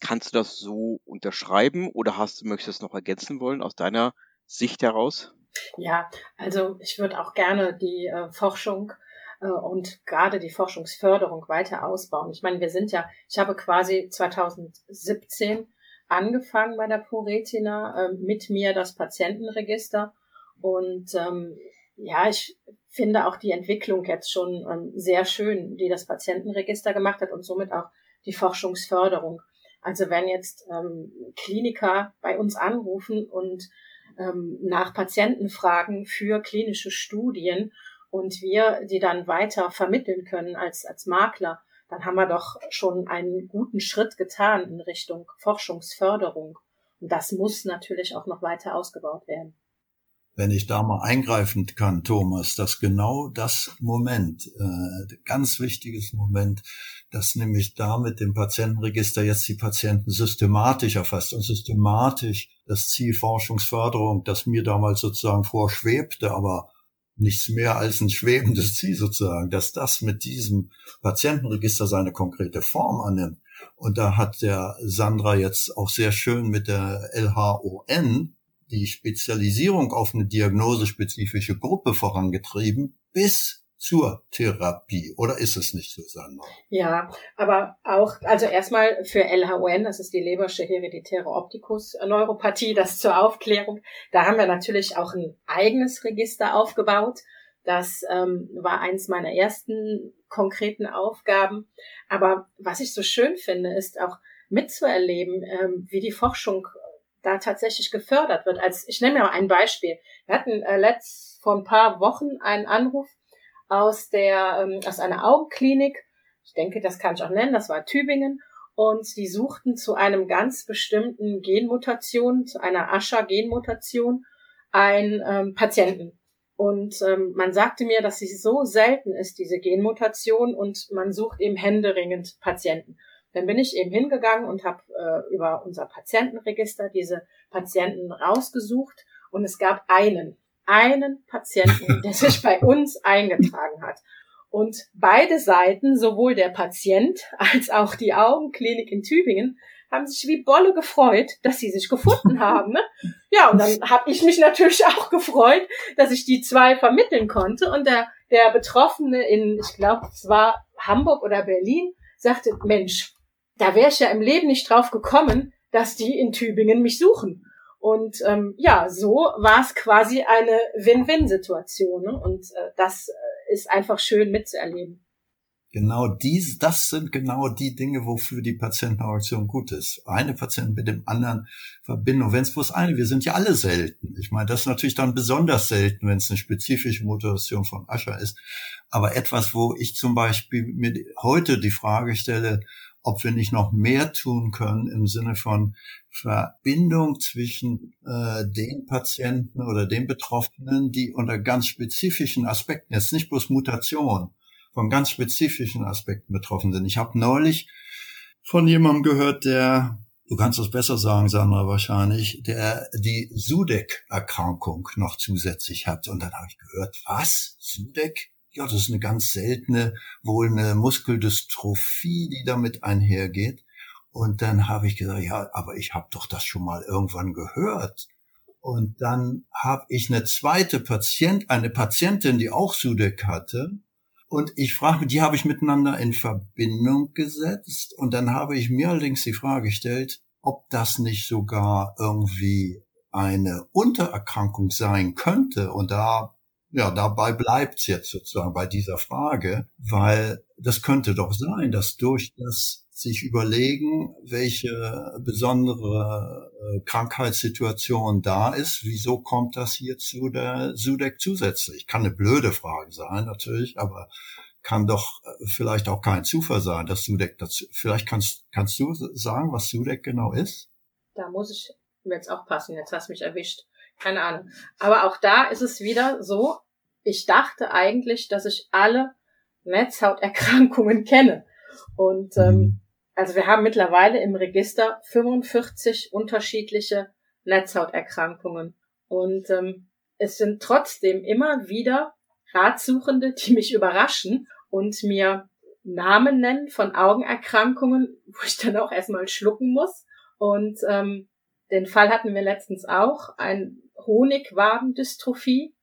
Kannst 0.00 0.32
du 0.32 0.38
das 0.38 0.56
so 0.56 1.00
unterschreiben 1.04 1.90
oder 1.90 2.16
hast, 2.16 2.44
möchtest 2.44 2.68
du 2.68 2.70
es 2.70 2.80
noch 2.80 2.94
ergänzen 2.94 3.40
wollen 3.40 3.62
aus 3.62 3.74
deiner 3.74 4.14
Sicht 4.46 4.82
heraus? 4.82 5.34
Ja, 5.76 6.10
also 6.36 6.78
ich 6.80 6.98
würde 6.98 7.20
auch 7.20 7.34
gerne 7.34 7.76
die 7.76 8.06
äh, 8.06 8.32
Forschung 8.32 8.92
äh, 8.92 9.09
und 9.48 10.04
gerade 10.06 10.38
die 10.38 10.50
Forschungsförderung 10.50 11.48
weiter 11.48 11.86
ausbauen. 11.86 12.30
Ich 12.32 12.42
meine, 12.42 12.60
wir 12.60 12.70
sind 12.70 12.92
ja, 12.92 13.08
ich 13.28 13.38
habe 13.38 13.56
quasi 13.56 14.08
2017 14.10 15.66
angefangen 16.08 16.76
bei 16.76 16.86
der 16.86 16.98
ProRetina, 16.98 18.06
äh, 18.06 18.12
mit 18.14 18.50
mir 18.50 18.74
das 18.74 18.94
Patientenregister 18.94 20.12
und 20.60 21.14
ähm, 21.14 21.56
ja, 21.96 22.28
ich 22.28 22.56
finde 22.88 23.26
auch 23.26 23.36
die 23.36 23.52
Entwicklung 23.52 24.04
jetzt 24.04 24.30
schon 24.30 24.66
ähm, 24.70 24.92
sehr 24.94 25.24
schön, 25.24 25.76
die 25.76 25.88
das 25.88 26.06
Patientenregister 26.06 26.92
gemacht 26.92 27.20
hat 27.20 27.30
und 27.30 27.44
somit 27.44 27.72
auch 27.72 27.86
die 28.26 28.32
Forschungsförderung. 28.32 29.40
Also 29.80 30.10
wenn 30.10 30.28
jetzt 30.28 30.66
ähm, 30.70 31.12
Kliniker 31.36 32.14
bei 32.20 32.38
uns 32.38 32.56
anrufen 32.56 33.26
und 33.26 33.68
ähm, 34.18 34.58
nach 34.62 34.92
Patienten 34.92 35.48
fragen 35.48 36.04
für 36.04 36.40
klinische 36.42 36.90
Studien 36.90 37.72
und 38.10 38.40
wir 38.42 38.86
die 38.86 38.98
dann 38.98 39.26
weiter 39.26 39.70
vermitteln 39.70 40.24
können 40.24 40.56
als, 40.56 40.84
als 40.84 41.06
Makler, 41.06 41.60
dann 41.88 42.04
haben 42.04 42.16
wir 42.16 42.26
doch 42.26 42.56
schon 42.70 43.08
einen 43.08 43.48
guten 43.48 43.80
Schritt 43.80 44.16
getan 44.16 44.62
in 44.62 44.80
Richtung 44.80 45.26
Forschungsförderung. 45.38 46.58
Und 47.00 47.10
das 47.10 47.32
muss 47.32 47.64
natürlich 47.64 48.14
auch 48.14 48.26
noch 48.26 48.42
weiter 48.42 48.74
ausgebaut 48.74 49.26
werden 49.26 49.54
wenn 50.40 50.50
ich 50.50 50.66
da 50.66 50.82
mal 50.82 51.02
eingreifen 51.02 51.66
kann, 51.66 52.02
Thomas, 52.02 52.54
dass 52.54 52.80
genau 52.80 53.28
das 53.28 53.76
Moment, 53.78 54.46
äh, 54.58 55.16
ganz 55.24 55.60
wichtiges 55.60 56.12
Moment, 56.12 56.62
dass 57.10 57.34
nämlich 57.34 57.74
da 57.74 57.98
mit 57.98 58.20
dem 58.20 58.32
Patientenregister 58.32 59.22
jetzt 59.22 59.46
die 59.48 59.56
Patienten 59.56 60.10
systematisch 60.10 60.96
erfasst 60.96 61.34
und 61.34 61.42
systematisch 61.42 62.48
das 62.66 62.88
Ziel 62.88 63.12
Forschungsförderung, 63.12 64.24
das 64.24 64.46
mir 64.46 64.62
damals 64.62 65.00
sozusagen 65.00 65.44
vorschwebte, 65.44 66.30
aber 66.30 66.70
nichts 67.20 67.48
mehr 67.48 67.76
als 67.76 68.00
ein 68.00 68.10
schwebendes 68.10 68.74
Ziel 68.76 68.96
sozusagen, 68.96 69.50
dass 69.50 69.72
das 69.72 70.00
mit 70.00 70.24
diesem 70.24 70.70
Patientenregister 71.02 71.86
seine 71.86 72.12
konkrete 72.12 72.62
Form 72.62 73.00
annimmt. 73.00 73.38
Und 73.76 73.98
da 73.98 74.16
hat 74.16 74.42
der 74.42 74.76
Sandra 74.82 75.34
jetzt 75.36 75.76
auch 75.76 75.90
sehr 75.90 76.12
schön 76.12 76.48
mit 76.48 76.68
der 76.68 77.10
LHON 77.14 78.34
die 78.70 78.86
Spezialisierung 78.86 79.92
auf 79.92 80.14
eine 80.14 80.26
diagnosespezifische 80.26 81.58
Gruppe 81.58 81.92
vorangetrieben 81.92 82.96
bis 83.12 83.59
zur 83.80 84.22
Therapie. 84.30 85.14
Oder 85.16 85.38
ist 85.38 85.56
es 85.56 85.72
nicht 85.72 85.92
so, 85.92 86.02
Sandra? 86.02 86.46
Ja, 86.68 87.10
aber 87.36 87.78
auch, 87.82 88.20
also 88.22 88.44
erstmal 88.44 89.04
für 89.04 89.24
LHON, 89.24 89.84
das 89.84 89.98
ist 90.00 90.12
die 90.12 90.22
Lebersche 90.22 90.64
hereditäre 90.64 91.30
Optikus-Neuropathie, 91.30 92.74
das 92.74 92.98
zur 92.98 93.18
Aufklärung. 93.18 93.80
Da 94.12 94.26
haben 94.26 94.36
wir 94.36 94.46
natürlich 94.46 94.98
auch 94.98 95.14
ein 95.14 95.34
eigenes 95.46 96.04
Register 96.04 96.54
aufgebaut. 96.54 97.20
Das 97.64 98.02
ähm, 98.10 98.50
war 98.54 98.80
eins 98.80 99.08
meiner 99.08 99.32
ersten 99.32 100.12
konkreten 100.28 100.86
Aufgaben. 100.86 101.66
Aber 102.08 102.50
was 102.58 102.80
ich 102.80 102.92
so 102.92 103.02
schön 103.02 103.38
finde, 103.38 103.74
ist 103.74 103.98
auch 103.98 104.18
mitzuerleben, 104.50 105.42
ähm, 105.42 105.86
wie 105.88 106.00
die 106.00 106.12
Forschung 106.12 106.66
da 107.22 107.38
tatsächlich 107.38 107.90
gefördert 107.90 108.44
wird. 108.44 108.58
Als 108.58 108.86
ich 108.88 109.00
nehme 109.00 109.20
mal 109.20 109.30
ein 109.30 109.48
Beispiel. 109.48 109.98
Wir 110.26 110.34
hatten 110.34 110.62
äh, 110.62 110.76
letzt 110.76 111.42
vor 111.42 111.56
ein 111.56 111.64
paar 111.64 112.00
Wochen 112.00 112.40
einen 112.40 112.66
Anruf 112.66 113.08
aus 113.70 114.10
der 114.10 114.60
ähm, 114.62 114.80
aus 114.86 115.00
einer 115.00 115.26
Augenklinik. 115.26 116.04
Ich 116.44 116.52
denke, 116.52 116.80
das 116.80 116.98
kann 116.98 117.14
ich 117.14 117.22
auch 117.22 117.30
nennen. 117.30 117.54
Das 117.54 117.68
war 117.70 117.86
Tübingen 117.86 118.40
und 118.74 119.16
die 119.16 119.28
suchten 119.28 119.76
zu 119.76 119.94
einem 119.94 120.26
ganz 120.26 120.66
bestimmten 120.66 121.40
Genmutation, 121.42 122.46
zu 122.46 122.60
einer 122.60 122.92
Ascher-Genmutation, 122.92 124.24
einen 124.72 125.22
ähm, 125.26 125.54
Patienten. 125.54 126.18
Und 126.56 127.00
ähm, 127.02 127.32
man 127.36 127.52
sagte 127.52 127.84
mir, 127.84 128.02
dass 128.02 128.18
sie 128.18 128.26
so 128.26 128.64
selten 128.64 129.14
ist, 129.14 129.38
diese 129.38 129.58
Genmutation, 129.58 130.54
und 130.54 130.88
man 130.92 131.12
sucht 131.12 131.40
eben 131.40 131.56
händeringend 131.56 132.38
Patienten. 132.40 132.98
Dann 133.32 133.46
bin 133.46 133.58
ich 133.58 133.76
eben 133.76 133.90
hingegangen 133.90 134.48
und 134.48 134.64
habe 134.64 134.82
äh, 134.88 135.34
über 135.34 135.64
unser 135.64 135.86
Patientenregister 135.86 136.88
diese 136.88 137.22
Patienten 137.50 138.12
rausgesucht 138.12 139.06
und 139.30 139.44
es 139.44 139.58
gab 139.58 139.84
einen, 139.88 140.36
einen 140.70 141.24
Patienten, 141.26 142.00
der 142.04 142.12
sich 142.12 142.40
bei 142.42 142.60
uns 142.60 142.96
eingetragen 143.04 143.82
hat. 143.82 143.98
Und 144.48 144.76
beide 144.94 145.38
Seiten, 145.38 145.96
sowohl 145.96 146.34
der 146.34 146.48
Patient 146.48 147.20
als 147.38 147.70
auch 147.70 147.94
die 147.94 148.14
Augenklinik 148.14 148.90
in 148.90 149.02
Tübingen, 149.02 149.58
haben 149.90 150.06
sich 150.06 150.28
wie 150.28 150.42
Bolle 150.42 150.72
gefreut, 150.72 151.30
dass 151.42 151.58
sie 151.58 151.70
sich 151.70 151.88
gefunden 151.88 152.40
haben. 152.40 152.72
Ne? 152.72 152.80
Ja, 153.30 153.50
und 153.50 153.58
dann 153.58 153.80
habe 153.88 154.10
ich 154.10 154.22
mich 154.22 154.38
natürlich 154.38 154.84
auch 154.86 155.10
gefreut, 155.10 155.66
dass 155.96 156.12
ich 156.12 156.24
die 156.24 156.40
zwei 156.40 156.76
vermitteln 156.76 157.28
konnte. 157.28 157.70
Und 157.70 157.86
der, 157.86 158.08
der 158.30 158.52
Betroffene 158.52 159.28
in, 159.28 159.58
ich 159.58 159.76
glaube, 159.76 160.08
es 160.12 160.28
war 160.28 160.64
Hamburg 160.78 161.22
oder 161.22 161.44
Berlin, 161.44 161.92
sagte, 162.16 162.50
Mensch, 162.64 163.14
da 163.56 163.74
wäre 163.74 163.88
ich 163.88 163.98
ja 163.98 164.08
im 164.10 164.20
Leben 164.20 164.46
nicht 164.46 164.68
drauf 164.68 164.90
gekommen, 164.90 165.52
dass 165.72 165.96
die 165.96 166.18
in 166.18 166.32
Tübingen 166.32 166.82
mich 166.82 166.98
suchen. 166.98 167.44
Und 167.80 168.18
ähm, 168.26 168.54
ja, 168.58 168.88
so 168.90 169.14
war 169.38 169.62
es 169.62 169.74
quasi 169.74 170.22
eine 170.22 170.84
Win-Win-Situation. 170.84 172.02
Ne? 172.02 172.20
Und 172.20 172.44
äh, 172.52 172.70
das 172.76 173.08
äh, 173.08 173.54
ist 173.54 173.70
einfach 173.70 173.98
schön 173.98 174.30
mitzuerleben. 174.30 175.02
Genau 175.72 176.08
dies, 176.08 176.58
das 176.58 176.90
sind 176.90 177.12
genau 177.12 177.48
die 177.48 177.76
Dinge, 177.76 178.04
wofür 178.04 178.42
die 178.42 178.54
Patientenauktion 178.54 179.46
gut 179.46 179.70
ist. 179.70 180.02
Eine 180.04 180.34
Patient 180.34 180.74
mit 180.74 180.88
dem 180.88 181.04
anderen 181.06 181.46
Verbindung. 181.84 182.32
Wenn 182.32 182.42
es 182.42 182.52
bloß 182.52 182.72
eine, 182.72 182.96
wir 182.96 183.06
sind 183.06 183.24
ja 183.24 183.34
alle 183.34 183.54
selten. 183.54 184.16
Ich 184.20 184.32
meine, 184.32 184.46
das 184.46 184.60
ist 184.60 184.66
natürlich 184.66 184.96
dann 184.96 185.14
besonders 185.14 185.68
selten, 185.68 186.08
wenn 186.08 186.18
es 186.18 186.28
eine 186.28 186.38
spezifische 186.38 187.04
Motivation 187.04 187.64
von 187.64 187.88
Ascher 187.88 188.18
ist. 188.20 188.36
Aber 188.90 189.14
etwas, 189.14 189.54
wo 189.54 189.76
ich 189.78 189.94
zum 189.94 190.16
Beispiel 190.16 190.66
mir 190.66 190.92
heute 191.22 191.60
die 191.60 191.70
Frage 191.70 192.16
stelle, 192.16 192.60
ob 193.02 193.24
wir 193.24 193.30
nicht 193.30 193.52
noch 193.52 193.72
mehr 193.72 194.12
tun 194.12 194.50
können 194.50 194.86
im 194.88 195.06
Sinne 195.06 195.34
von 195.34 195.74
Verbindung 196.10 197.18
zwischen 197.20 197.94
äh, 198.04 198.44
den 198.46 198.86
Patienten 198.86 199.62
oder 199.62 199.86
den 199.86 200.06
Betroffenen, 200.06 200.92
die 200.92 201.12
unter 201.12 201.38
ganz 201.38 201.66
spezifischen 201.66 202.46
Aspekten, 202.46 202.94
jetzt 202.94 203.12
nicht 203.12 203.30
bloß 203.30 203.50
Mutation, 203.50 204.30
von 204.72 204.90
ganz 204.90 205.10
spezifischen 205.10 205.84
Aspekten 205.84 206.32
betroffen 206.32 206.72
sind. 206.72 206.84
Ich 206.84 206.96
habe 206.96 207.18
neulich 207.18 207.68
von 208.42 208.68
jemandem 208.68 209.02
gehört, 209.02 209.44
der, 209.44 209.98
du 210.28 210.36
kannst 210.36 210.58
das 210.58 210.70
besser 210.70 210.98
sagen, 210.98 211.28
Sandra 211.28 211.66
wahrscheinlich, 211.66 212.42
der 212.42 212.88
die 212.98 213.30
Sudeck-Erkrankung 213.34 214.88
noch 214.96 215.16
zusätzlich 215.16 215.86
hat. 215.86 216.08
Und 216.08 216.22
dann 216.22 216.32
habe 216.32 216.46
ich 216.48 216.58
gehört, 216.58 217.00
was? 217.06 217.56
Sudeck? 217.58 218.32
Ja, 218.52 218.64
das 218.64 218.74
ist 218.74 218.90
eine 218.90 218.98
ganz 218.98 219.32
seltene, 219.32 219.94
wohl 220.22 220.48
eine 220.48 220.74
Muskeldystrophie, 220.74 222.28
die 222.28 222.44
damit 222.44 222.82
einhergeht. 222.82 223.64
Und 224.12 224.42
dann 224.42 224.68
habe 224.68 224.88
ich 224.88 224.96
gesagt, 224.96 225.22
ja, 225.22 225.48
aber 225.52 225.76
ich 225.76 225.94
habe 225.94 226.08
doch 226.10 226.26
das 226.26 226.44
schon 226.44 226.64
mal 226.64 226.82
irgendwann 226.82 227.32
gehört. 227.32 228.08
Und 228.60 229.00
dann 229.00 229.44
habe 229.54 229.84
ich 229.88 230.10
eine 230.10 230.24
zweite 230.24 230.80
Patient, 230.80 231.48
eine 231.48 231.70
Patientin, 231.70 232.38
die 232.38 232.50
auch 232.50 232.74
Sudeck 232.74 233.24
hatte. 233.24 233.70
Und 234.28 234.52
ich 234.56 234.74
frage, 234.74 235.06
die 235.06 235.22
habe 235.22 235.36
ich 235.36 235.44
miteinander 235.44 235.98
in 235.98 236.12
Verbindung 236.12 237.12
gesetzt. 237.14 237.94
Und 237.96 238.12
dann 238.12 238.30
habe 238.30 238.58
ich 238.58 238.68
mir 238.68 238.90
allerdings 238.90 239.22
die 239.22 239.32
Frage 239.32 239.66
gestellt, 239.68 240.22
ob 240.42 240.68
das 240.70 240.98
nicht 240.98 241.26
sogar 241.26 241.94
irgendwie 241.98 242.82
eine 243.12 243.66
Untererkrankung 243.72 244.70
sein 244.70 245.14
könnte. 245.14 245.72
Und 245.72 245.90
da 245.90 246.34
ja, 246.72 246.90
dabei 246.90 247.32
bleibt's 247.32 247.86
jetzt 247.86 248.10
sozusagen 248.10 248.52
bei 248.52 248.66
dieser 248.66 248.98
Frage, 248.98 249.68
weil 249.78 250.44
das 250.56 250.82
könnte 250.82 251.14
doch 251.14 251.32
sein, 251.32 251.72
dass 251.72 251.96
durch 251.96 252.32
das 252.36 252.86
sich 252.90 253.22
überlegen, 253.22 254.14
welche 254.22 255.18
besondere 255.20 256.50
äh, 256.60 256.80
Krankheitssituation 256.80 258.20
da 258.20 258.52
ist, 258.52 258.84
wieso 258.84 259.20
kommt 259.20 259.56
das 259.56 259.72
hier 259.72 259.96
zu 259.96 260.28
der 260.28 260.76
Sudeck 260.76 261.18
zusätzlich? 261.18 261.86
Kann 261.86 262.02
eine 262.02 262.14
blöde 262.14 262.52
Frage 262.52 262.92
sein, 262.92 263.24
natürlich, 263.24 263.78
aber 263.78 264.08
kann 264.62 264.86
doch 264.86 265.22
äh, 265.24 265.46
vielleicht 265.46 265.88
auch 265.88 266.02
kein 266.02 266.24
Zufall 266.24 266.60
sein, 266.60 266.86
dass 266.86 267.04
Sudeck 267.04 267.38
dazu, 267.38 267.64
vielleicht 267.72 268.06
kannst, 268.06 268.44
kannst 268.52 268.78
du 268.78 268.92
sagen, 269.14 269.50
was 269.52 269.68
Sudeck 269.70 270.02
genau 270.02 270.32
ist? 270.32 270.68
Da 271.14 271.30
muss 271.30 271.50
ich 271.50 271.70
jetzt 272.04 272.30
auch 272.30 272.46
passen, 272.46 272.76
jetzt 272.76 272.92
hast 272.92 273.08
du 273.08 273.12
mich 273.12 273.22
erwischt 273.22 273.62
keine 274.00 274.22
Ahnung. 274.22 274.50
Aber 274.78 275.04
auch 275.04 275.16
da 275.18 275.44
ist 275.44 275.62
es 275.62 275.80
wieder 275.80 276.22
so, 276.22 276.58
ich 277.02 277.26
dachte 277.26 277.72
eigentlich, 277.72 278.28
dass 278.28 278.44
ich 278.46 278.68
alle 278.70 279.12
Netzhauterkrankungen 279.64 281.04
kenne. 281.04 281.44
Und 281.96 282.36
ähm, 282.36 282.54
mhm. 282.54 282.80
also 283.14 283.34
wir 283.34 283.46
haben 283.46 283.62
mittlerweile 283.62 284.22
im 284.22 284.34
Register 284.34 285.00
45 285.04 286.10
unterschiedliche 286.12 287.12
Netzhauterkrankungen. 287.44 288.74
Und 289.08 289.50
ähm, 289.50 289.88
es 290.18 290.36
sind 290.36 290.62
trotzdem 290.62 291.24
immer 291.24 291.68
wieder 291.68 292.14
Ratsuchende, 292.52 293.32
die 293.32 293.52
mich 293.54 293.72
überraschen 293.72 294.48
und 294.70 295.02
mir 295.02 295.48
Namen 295.82 296.40
nennen 296.40 296.68
von 296.68 296.94
Augenerkrankungen, 296.94 298.20
wo 298.26 298.44
ich 298.44 298.56
dann 298.58 298.76
auch 298.76 298.92
erstmal 298.92 299.28
schlucken 299.28 299.72
muss. 299.72 300.06
Und 300.38 300.80
ähm, 300.88 301.28
den 301.70 301.86
Fall 301.86 302.10
hatten 302.10 302.34
wir 302.34 302.42
letztens 302.42 302.84
auch, 302.84 303.36
ein 303.38 303.82
Honigwabendystrophie, 304.06 305.74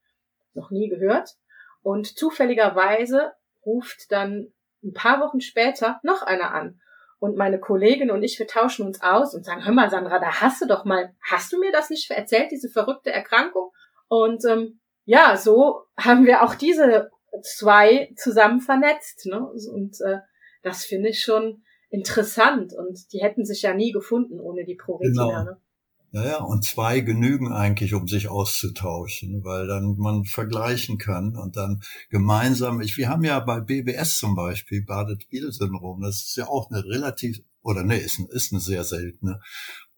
noch 0.53 0.71
nie 0.71 0.89
gehört. 0.89 1.35
Und 1.81 2.17
zufälligerweise 2.17 3.33
ruft 3.65 4.11
dann 4.11 4.51
ein 4.83 4.93
paar 4.93 5.19
Wochen 5.21 5.41
später 5.41 5.99
noch 6.03 6.21
einer 6.21 6.53
an. 6.53 6.79
Und 7.19 7.35
meine 7.35 7.59
Kollegin 7.59 8.11
und 8.11 8.21
ich, 8.21 8.37
wir 8.37 8.47
tauschen 8.47 8.85
uns 8.85 9.01
aus 9.01 9.33
und 9.33 9.43
sagen, 9.43 9.65
hör 9.65 9.73
mal, 9.73 9.89
Sandra, 9.89 10.19
da 10.19 10.41
hast 10.41 10.61
du 10.61 10.67
doch 10.67 10.85
mal, 10.85 11.15
hast 11.21 11.51
du 11.51 11.59
mir 11.59 11.71
das 11.71 11.89
nicht 11.89 12.09
erzählt, 12.11 12.51
diese 12.51 12.69
verrückte 12.69 13.11
Erkrankung? 13.11 13.71
Und 14.07 14.45
ähm, 14.45 14.79
ja, 15.05 15.35
so 15.35 15.85
haben 15.97 16.25
wir 16.25 16.43
auch 16.43 16.53
diese 16.53 17.09
zwei 17.41 18.13
zusammen 18.17 18.61
vernetzt. 18.61 19.25
Ne? 19.25 19.39
Und 19.39 19.99
äh, 20.01 20.19
das 20.61 20.85
finde 20.85 21.09
ich 21.09 21.21
schon 21.21 21.63
interessant. 21.89 22.73
Und 22.73 23.11
die 23.13 23.21
hätten 23.21 23.45
sich 23.45 23.63
ja 23.63 23.73
nie 23.73 23.91
gefunden 23.91 24.39
ohne 24.39 24.63
die 24.63 24.75
Proretina. 24.75 25.25
Genau. 25.25 25.43
Ne? 25.43 25.61
Ja, 26.11 26.25
ja, 26.25 26.37
und 26.37 26.63
zwei 26.63 27.01
genügen 27.01 27.51
eigentlich, 27.51 27.93
um 27.93 28.07
sich 28.07 28.29
auszutauschen, 28.29 29.43
weil 29.43 29.67
dann 29.67 29.97
man 29.97 30.23
vergleichen 30.23 30.97
kann 30.97 31.35
und 31.35 31.57
dann 31.57 31.81
gemeinsam, 32.09 32.79
ich, 32.79 32.97
wir 32.97 33.09
haben 33.09 33.25
ja 33.25 33.39
bei 33.41 33.59
BBS 33.59 34.17
zum 34.17 34.33
Beispiel, 34.33 34.85
Badet-Biel-Syndrom, 34.85 36.01
das 36.01 36.27
ist 36.27 36.37
ja 36.37 36.47
auch 36.47 36.71
eine 36.71 36.85
relativ, 36.85 37.39
oder 37.61 37.83
nee, 37.83 37.97
ist, 37.97 38.19
ist 38.31 38.53
eine 38.53 38.61
sehr 38.61 38.85
seltene. 38.85 39.41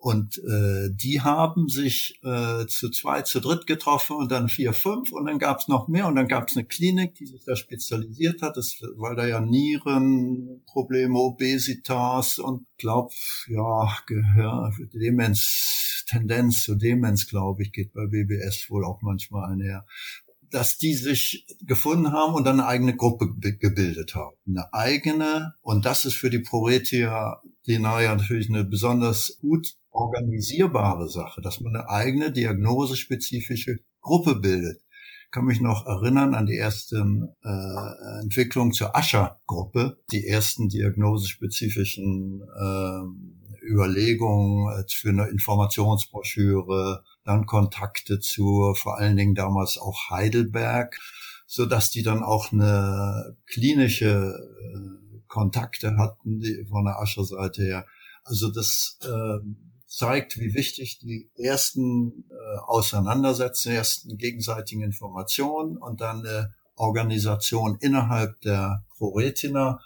Und 0.02 0.38
äh, 0.38 0.90
die 0.94 1.20
haben 1.20 1.68
sich 1.68 2.22
äh, 2.24 2.66
zu 2.68 2.90
zwei, 2.90 3.22
zu 3.22 3.42
dritt 3.42 3.68
getroffen 3.68 4.16
und 4.16 4.32
dann 4.32 4.48
vier, 4.48 4.72
fünf 4.72 5.12
und 5.12 5.26
dann 5.26 5.40
gab 5.40 5.60
es 5.60 5.68
noch 5.68 5.90
mehr 5.90 6.08
und 6.08 6.16
dann 6.16 6.30
gab 6.30 6.48
es 6.48 6.56
eine 6.56 6.66
Klinik, 6.66 7.16
die 7.16 7.26
sich 7.26 7.44
da 7.44 7.58
spezialisiert 7.58 8.42
hat, 8.42 8.56
das, 8.56 8.80
weil 8.96 9.18
da 9.18 9.28
ja 9.28 9.42
Nierenprobleme, 9.42 11.20
Obesitas 11.20 12.40
und 12.40 12.66
glaub, 12.78 13.12
ja, 13.50 13.94
Gehör, 14.08 14.72
Demenz, 14.94 15.89
Tendenz 16.10 16.64
zur 16.64 16.78
Demenz, 16.78 17.28
glaube 17.28 17.64
ich, 17.64 17.72
geht 17.72 17.94
bei 17.94 18.08
BBS 18.08 18.70
wohl 18.70 18.86
auch 18.86 19.02
manchmal 19.02 19.52
einher 19.52 19.86
dass 20.52 20.78
die 20.78 20.94
sich 20.94 21.46
gefunden 21.62 22.12
haben 22.12 22.34
und 22.34 22.44
dann 22.44 22.60
eine 22.60 22.68
eigene 22.68 22.96
Gruppe 22.96 23.34
gebildet 23.38 24.16
haben. 24.16 24.36
Eine 24.48 24.74
eigene, 24.74 25.54
und 25.62 25.86
das 25.86 26.06
ist 26.06 26.16
für 26.16 26.30
die 26.30 26.40
Proretia 26.40 27.42
Dinaria 27.68 28.16
natürlich 28.16 28.50
eine 28.50 28.64
besonders 28.64 29.38
gut 29.42 29.76
organisierbare 29.92 31.10
Sache, 31.10 31.42
dass 31.42 31.60
man 31.60 31.76
eine 31.76 31.90
eigene 31.90 32.32
diagnosespezifische 32.32 33.80
Gruppe 34.02 34.36
bildet. 34.36 34.82
Ich 35.26 35.32
kann 35.32 35.46
mich 35.46 35.62
noch 35.62 35.86
erinnern 35.86 36.34
an 36.34 36.48
die 36.48 36.58
ersten 36.58 37.30
äh, 37.44 38.22
Entwicklungen 38.24 38.74
zur 38.74 38.96
Ascher-Gruppe, 38.96 40.00
die 40.12 40.26
ersten 40.26 40.70
diagnosespezifischen 40.70 42.42
äh, 42.42 43.39
Überlegungen 43.70 44.86
für 44.90 45.10
eine 45.10 45.28
Informationsbroschüre, 45.28 47.04
dann 47.24 47.46
Kontakte 47.46 48.20
zu 48.20 48.74
vor 48.76 48.98
allen 48.98 49.16
Dingen 49.16 49.36
damals 49.36 49.78
auch 49.78 50.10
Heidelberg, 50.10 50.98
so 51.46 51.66
dass 51.66 51.90
die 51.90 52.04
dann 52.04 52.24
auch 52.24 52.52
eine 52.52 53.38
klinische 53.46 54.34
äh, 54.36 55.20
Kontakte 55.28 55.96
hatten 55.98 56.40
die, 56.40 56.66
von 56.70 56.86
der 56.86 57.00
Ascher-Seite 57.00 57.64
her. 57.64 57.86
Also 58.24 58.52
das 58.52 58.98
äh, 59.02 59.40
zeigt, 59.88 60.40
wie 60.40 60.54
wichtig 60.54 61.00
die 61.00 61.30
ersten 61.36 62.26
äh, 62.30 62.58
Auseinandersetzungen, 62.66 63.78
ersten 63.78 64.18
gegenseitigen 64.18 64.84
Informationen 64.84 65.78
und 65.78 66.02
dann 66.02 66.26
eine 66.26 66.54
Organisation 66.76 67.78
innerhalb 67.82 68.40
der 68.42 68.86
ProRetina 68.98 69.80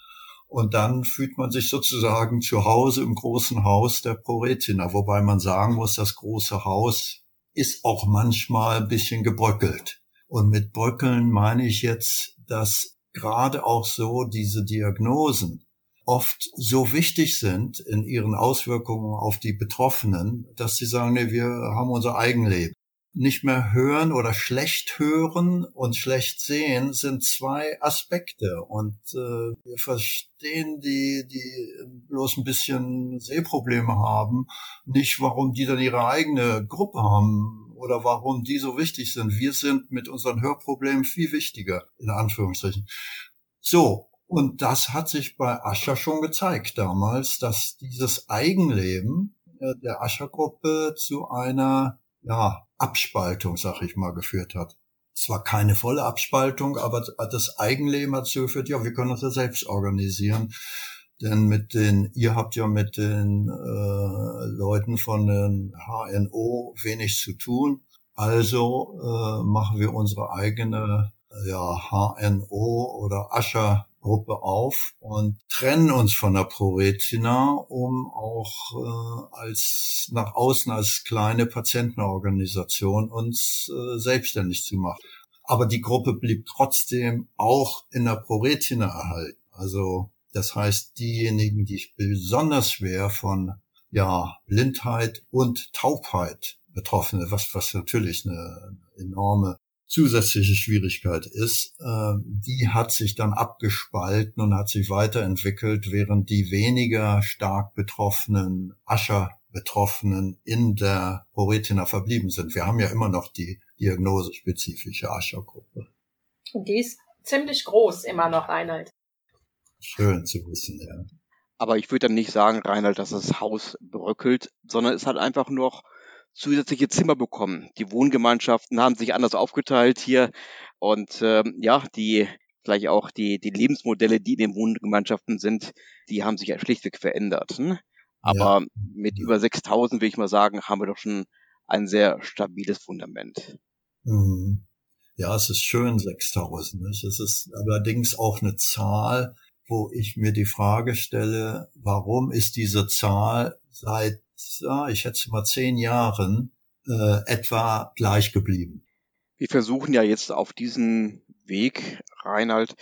und 0.54 0.76
dann 0.76 1.04
fühlt 1.04 1.36
man 1.40 1.50
sich 1.50 1.68
sozusagen 1.68 2.40
zu 2.40 2.64
Hause 2.64 3.02
im 3.02 3.16
großen 3.16 3.64
Haus 3.64 4.04
der 4.04 4.14
ProRetina, 4.14 4.94
wobei 4.94 5.24
man 5.24 5.40
sagen 5.40 5.74
muss, 5.74 5.96
das 5.96 6.14
große 6.14 6.64
Haus 6.64 7.24
ist 7.56 7.84
auch 7.84 8.06
manchmal 8.06 8.84
ein 8.84 8.88
bisschen 8.88 9.24
gebröckelt. 9.24 10.04
Und 10.28 10.52
mit 10.52 10.72
Bröckeln 10.72 11.32
meine 11.32 11.66
ich 11.66 11.82
jetzt, 11.82 12.36
dass 12.46 13.00
gerade 13.14 13.66
auch 13.66 13.88
so 13.88 14.26
diese 14.26 14.64
Diagnosen 14.64 15.66
oft 16.06 16.48
so 16.56 16.92
wichtig 16.92 17.40
sind 17.40 17.80
in 17.80 18.04
ihren 18.04 18.36
Auswirkungen 18.36 19.16
auf 19.16 19.40
die 19.40 19.54
Betroffenen, 19.54 20.46
dass 20.56 20.78
sie 20.78 20.86
sagen, 20.86 21.14
nee, 21.14 21.32
wir 21.32 21.46
haben 21.46 21.90
unser 21.90 22.16
Eigenleben 22.16 22.76
nicht 23.14 23.44
mehr 23.44 23.74
hören 23.74 24.12
oder 24.12 24.34
schlecht 24.34 24.98
hören 24.98 25.66
und 25.66 25.96
schlecht 25.96 26.42
sehen 26.42 26.94
sind 26.94 27.24
zwei 27.24 27.80
Aspekte 27.82 28.64
und 28.64 28.98
äh, 29.14 29.54
wir 29.64 29.78
verstehen 29.78 30.80
die, 30.82 31.24
die 31.28 32.10
bloß 32.10 32.38
ein 32.38 32.44
bisschen 32.44 33.20
Sehprobleme 33.20 33.94
haben, 33.96 34.48
nicht 34.86 35.20
warum 35.22 35.54
die 35.54 35.66
dann 35.66 35.80
ihre 35.80 36.08
eigene 36.08 36.66
Gruppe 36.66 37.04
haben 37.04 37.72
oder 37.76 38.04
warum 38.04 38.44
die 38.44 38.58
so 38.58 38.78
wichtig 38.78 39.14
sind. 39.14 39.38
Wir 39.38 39.54
sind 39.54 39.92
mit 39.92 40.08
unseren 40.08 40.42
Hörproblemen 40.42 41.04
viel 41.04 41.32
wichtiger, 41.32 41.84
in 42.00 42.10
Anführungsstrichen. 42.10 42.88
So, 43.60 44.10
und 44.26 44.64
das 44.64 44.90
hat 44.90 45.10
sich 45.10 45.38
bei 45.38 45.64
Ascher 45.64 45.96
schon 45.96 46.22
gezeigt 46.22 46.78
damals, 46.80 47.38
dass 47.38 47.78
dieses 47.78 48.30
Eigenleben 48.30 49.36
äh, 49.60 49.76
der 49.84 50.02
Ascher-Gruppe 50.02 50.96
zu 50.98 51.30
einer 51.30 52.00
ja, 52.24 52.68
Abspaltung, 52.78 53.58
sag 53.58 53.82
ich 53.82 53.96
mal, 53.96 54.14
geführt 54.14 54.56
hat. 54.56 54.78
Zwar 55.16 55.44
keine 55.44 55.76
volle 55.76 56.04
Abspaltung, 56.04 56.78
aber 56.78 57.06
das 57.32 57.60
Eigenleben 57.60 58.16
hat 58.16 58.24
dazu 58.24 58.42
geführt, 58.42 58.68
ja, 58.68 58.84
wir 58.84 58.94
können 58.94 59.12
uns 59.12 59.22
ja 59.22 59.30
selbst 59.30 59.68
organisieren. 59.68 60.54
Denn 61.22 61.48
mit 61.48 61.74
den, 61.74 62.12
ihr 62.16 62.36
habt 62.36 62.56
ja 62.56 62.68
mit 62.68 62.98
den 62.98 63.48
äh, 63.48 64.46
Leuten 64.48 64.98
von 64.98 65.28
den 65.28 65.74
HNO 65.86 66.76
wenig 66.82 67.18
zu 67.20 67.34
tun. 67.34 67.82
Also 68.16 69.00
äh, 69.02 69.44
machen 69.44 69.80
wir 69.80 69.94
unsere 69.94 70.32
eigene 70.34 71.14
ja, 71.46 71.78
HNO 71.90 73.00
oder 73.00 73.30
Ascher 73.32 73.88
Gruppe 74.04 74.44
auf 74.44 74.94
und 75.00 75.40
trennen 75.50 75.90
uns 75.90 76.14
von 76.14 76.34
der 76.34 76.44
ProRetina, 76.44 77.54
um 77.70 78.12
auch 78.14 78.54
äh, 78.76 79.38
als 79.38 80.10
nach 80.12 80.36
außen 80.36 80.72
als 80.72 81.04
kleine 81.08 81.46
Patientenorganisation 81.46 83.10
uns 83.10 83.72
äh, 83.72 83.98
selbstständig 83.98 84.64
zu 84.66 84.76
machen. 84.76 85.00
Aber 85.46 85.66
die 85.66 85.82
Gruppe 85.82 86.14
blieb 86.14 86.46
trotzdem 86.46 87.30
auch 87.38 87.86
in 87.92 88.06
der 88.06 88.18
ProRetina 88.18 88.86
erhalten. 88.86 89.42
Also 89.52 90.12
das 90.34 90.56
heißt, 90.56 91.00
diejenigen, 91.00 91.66
die 91.66 91.82
besonders 91.96 92.72
schwer 92.72 93.10
von 93.10 93.54
ja, 93.92 94.36
Blindheit 94.48 95.24
und 95.30 95.72
Taubheit 95.74 96.58
betroffene, 96.74 97.28
was, 97.30 97.54
was 97.54 97.74
natürlich 97.74 98.26
eine 98.26 98.78
enorme 98.98 99.60
zusätzliche 99.86 100.56
Schwierigkeit 100.56 101.26
ist, 101.26 101.76
äh, 101.80 102.14
die 102.24 102.70
hat 102.70 102.92
sich 102.92 103.16
dann 103.16 103.34
abgespalten 103.34 104.42
und 104.42 104.56
hat 104.56 104.70
sich 104.70 104.90
weiterentwickelt, 104.90 105.92
während 105.92 106.30
die 106.30 106.52
weniger 106.52 107.22
stark 107.22 107.74
betroffenen 107.76 108.74
Ascher 108.86 109.30
Betroffenen 109.54 110.42
in 110.44 110.76
der 110.76 111.28
Proretina 111.32 111.86
verblieben 111.86 112.30
sind. 112.30 112.56
Wir 112.56 112.66
haben 112.66 112.80
ja 112.80 112.88
immer 112.88 113.08
noch 113.08 113.32
die 113.32 113.62
diagnosespezifische 113.80 115.10
Aschergruppe. 115.12 115.88
Und 116.54 116.68
die 116.68 116.80
ist 116.80 117.00
ziemlich 117.24 117.64
groß 117.64 118.04
immer 118.04 118.30
noch, 118.30 118.50
Reinhard. 118.50 118.90
Schön 119.80 120.26
zu 120.26 120.40
wissen, 120.48 120.80
ja. 120.82 121.06
Aber 121.60 121.78
ich 121.78 121.90
würde 121.92 122.08
dann 122.08 122.16
nicht 122.16 122.32
sagen, 122.32 122.60
Reinhard, 122.60 122.98
dass 122.98 123.12
das 123.12 123.40
Haus 123.40 123.78
bröckelt, 123.80 124.52
sondern 124.68 124.96
es 124.96 125.06
hat 125.06 125.18
einfach 125.18 125.50
noch 125.50 125.84
zusätzliche 126.34 126.88
Zimmer 126.88 127.16
bekommen. 127.16 127.70
Die 127.78 127.92
Wohngemeinschaften 127.92 128.80
haben 128.80 128.96
sich 128.96 129.14
anders 129.14 129.36
aufgeteilt 129.36 130.00
hier 130.00 130.32
und 130.80 131.22
ähm, 131.22 131.58
ja, 131.62 131.84
die 131.96 132.28
vielleicht 132.64 132.88
auch 132.88 133.12
die, 133.12 133.40
die 133.40 133.50
Lebensmodelle, 133.50 134.20
die 134.20 134.34
in 134.34 134.40
den 134.40 134.56
Wohngemeinschaften 134.56 135.38
sind, 135.38 135.74
die 136.10 136.24
haben 136.24 136.38
sich 136.38 136.48
ja 136.48 136.60
schlichtweg 136.60 136.98
verändert. 136.98 137.58
Hm? 137.58 137.78
Aber 138.22 138.62
ja. 138.62 138.68
mit 138.96 139.20
über 139.20 139.40
6000, 139.40 140.02
will 140.02 140.08
ich 140.08 140.18
mal 140.18 140.30
sagen, 140.30 140.62
haben 140.62 140.82
wir 140.82 140.88
doch 140.88 140.98
schon 140.98 141.26
ein 141.68 141.88
sehr 141.88 142.20
stabiles 142.22 142.78
Fundament. 142.78 143.58
Mhm. 144.04 144.66
Ja, 145.16 145.36
es 145.36 145.50
ist 145.50 145.62
schön 145.62 146.00
6000. 146.00 146.82
Nicht? 146.82 147.04
Es 147.04 147.20
ist 147.20 147.52
allerdings 147.54 148.18
auch 148.18 148.42
eine 148.42 148.56
Zahl, 148.56 149.36
wo 149.68 149.92
ich 149.94 150.18
mir 150.18 150.32
die 150.32 150.46
Frage 150.46 150.96
stelle, 150.96 151.70
warum 151.76 152.32
ist 152.32 152.56
diese 152.56 152.88
Zahl 152.88 153.58
seit 153.70 154.23
ja, 154.60 154.88
ich 154.88 155.02
schätze 155.02 155.30
mal 155.32 155.44
zehn 155.44 155.78
Jahren 155.78 156.52
äh, 156.88 157.22
etwa 157.26 157.92
gleich 157.96 158.34
geblieben. 158.34 158.86
Wir 159.38 159.48
versuchen 159.50 159.94
ja 159.94 160.04
jetzt 160.04 160.32
auf 160.32 160.54
diesen 160.54 161.22
Weg, 161.46 162.02
Reinhard, 162.24 162.76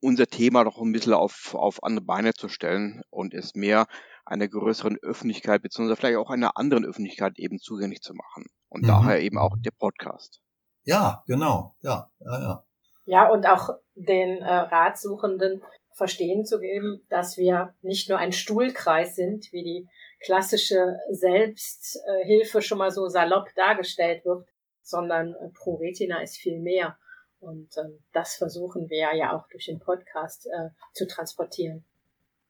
unser 0.00 0.26
Thema 0.26 0.64
doch 0.64 0.80
ein 0.80 0.92
bisschen 0.92 1.14
auf, 1.14 1.54
auf 1.54 1.82
andere 1.82 2.04
Beine 2.04 2.32
zu 2.34 2.48
stellen 2.48 3.02
und 3.10 3.34
es 3.34 3.54
mehr 3.54 3.86
einer 4.24 4.48
größeren 4.48 4.98
Öffentlichkeit 5.02 5.62
beziehungsweise 5.62 5.96
vielleicht 5.96 6.18
auch 6.18 6.30
einer 6.30 6.56
anderen 6.56 6.84
Öffentlichkeit 6.84 7.38
eben 7.38 7.58
zugänglich 7.58 8.02
zu 8.02 8.14
machen. 8.14 8.46
Und 8.68 8.82
mhm. 8.82 8.88
daher 8.88 9.20
eben 9.20 9.38
auch 9.38 9.56
der 9.58 9.70
Podcast. 9.70 10.40
Ja, 10.84 11.22
genau. 11.26 11.74
Ja, 11.82 12.10
ja, 12.20 12.40
ja. 12.40 12.64
Ja, 13.06 13.28
und 13.30 13.46
auch 13.46 13.70
den 13.94 14.38
äh, 14.38 14.52
Ratsuchenden 14.52 15.62
verstehen 15.94 16.44
zu 16.44 16.58
geben, 16.58 17.06
dass 17.08 17.36
wir 17.36 17.74
nicht 17.82 18.08
nur 18.08 18.18
ein 18.18 18.32
Stuhlkreis 18.32 19.14
sind, 19.14 19.46
wie 19.52 19.62
die 19.62 19.88
klassische 20.20 20.98
Selbsthilfe 21.10 22.62
schon 22.62 22.78
mal 22.78 22.90
so 22.90 23.08
salopp 23.08 23.48
dargestellt 23.54 24.24
wird, 24.24 24.46
sondern 24.82 25.34
äh, 25.34 25.48
ProRetina 25.50 26.22
ist 26.22 26.36
viel 26.36 26.58
mehr. 26.58 26.98
Und 27.40 27.76
ähm, 27.76 27.98
das 28.12 28.36
versuchen 28.36 28.88
wir 28.88 29.14
ja 29.14 29.36
auch 29.36 29.48
durch 29.48 29.66
den 29.66 29.78
Podcast 29.78 30.46
äh, 30.46 30.70
zu 30.94 31.06
transportieren. 31.06 31.84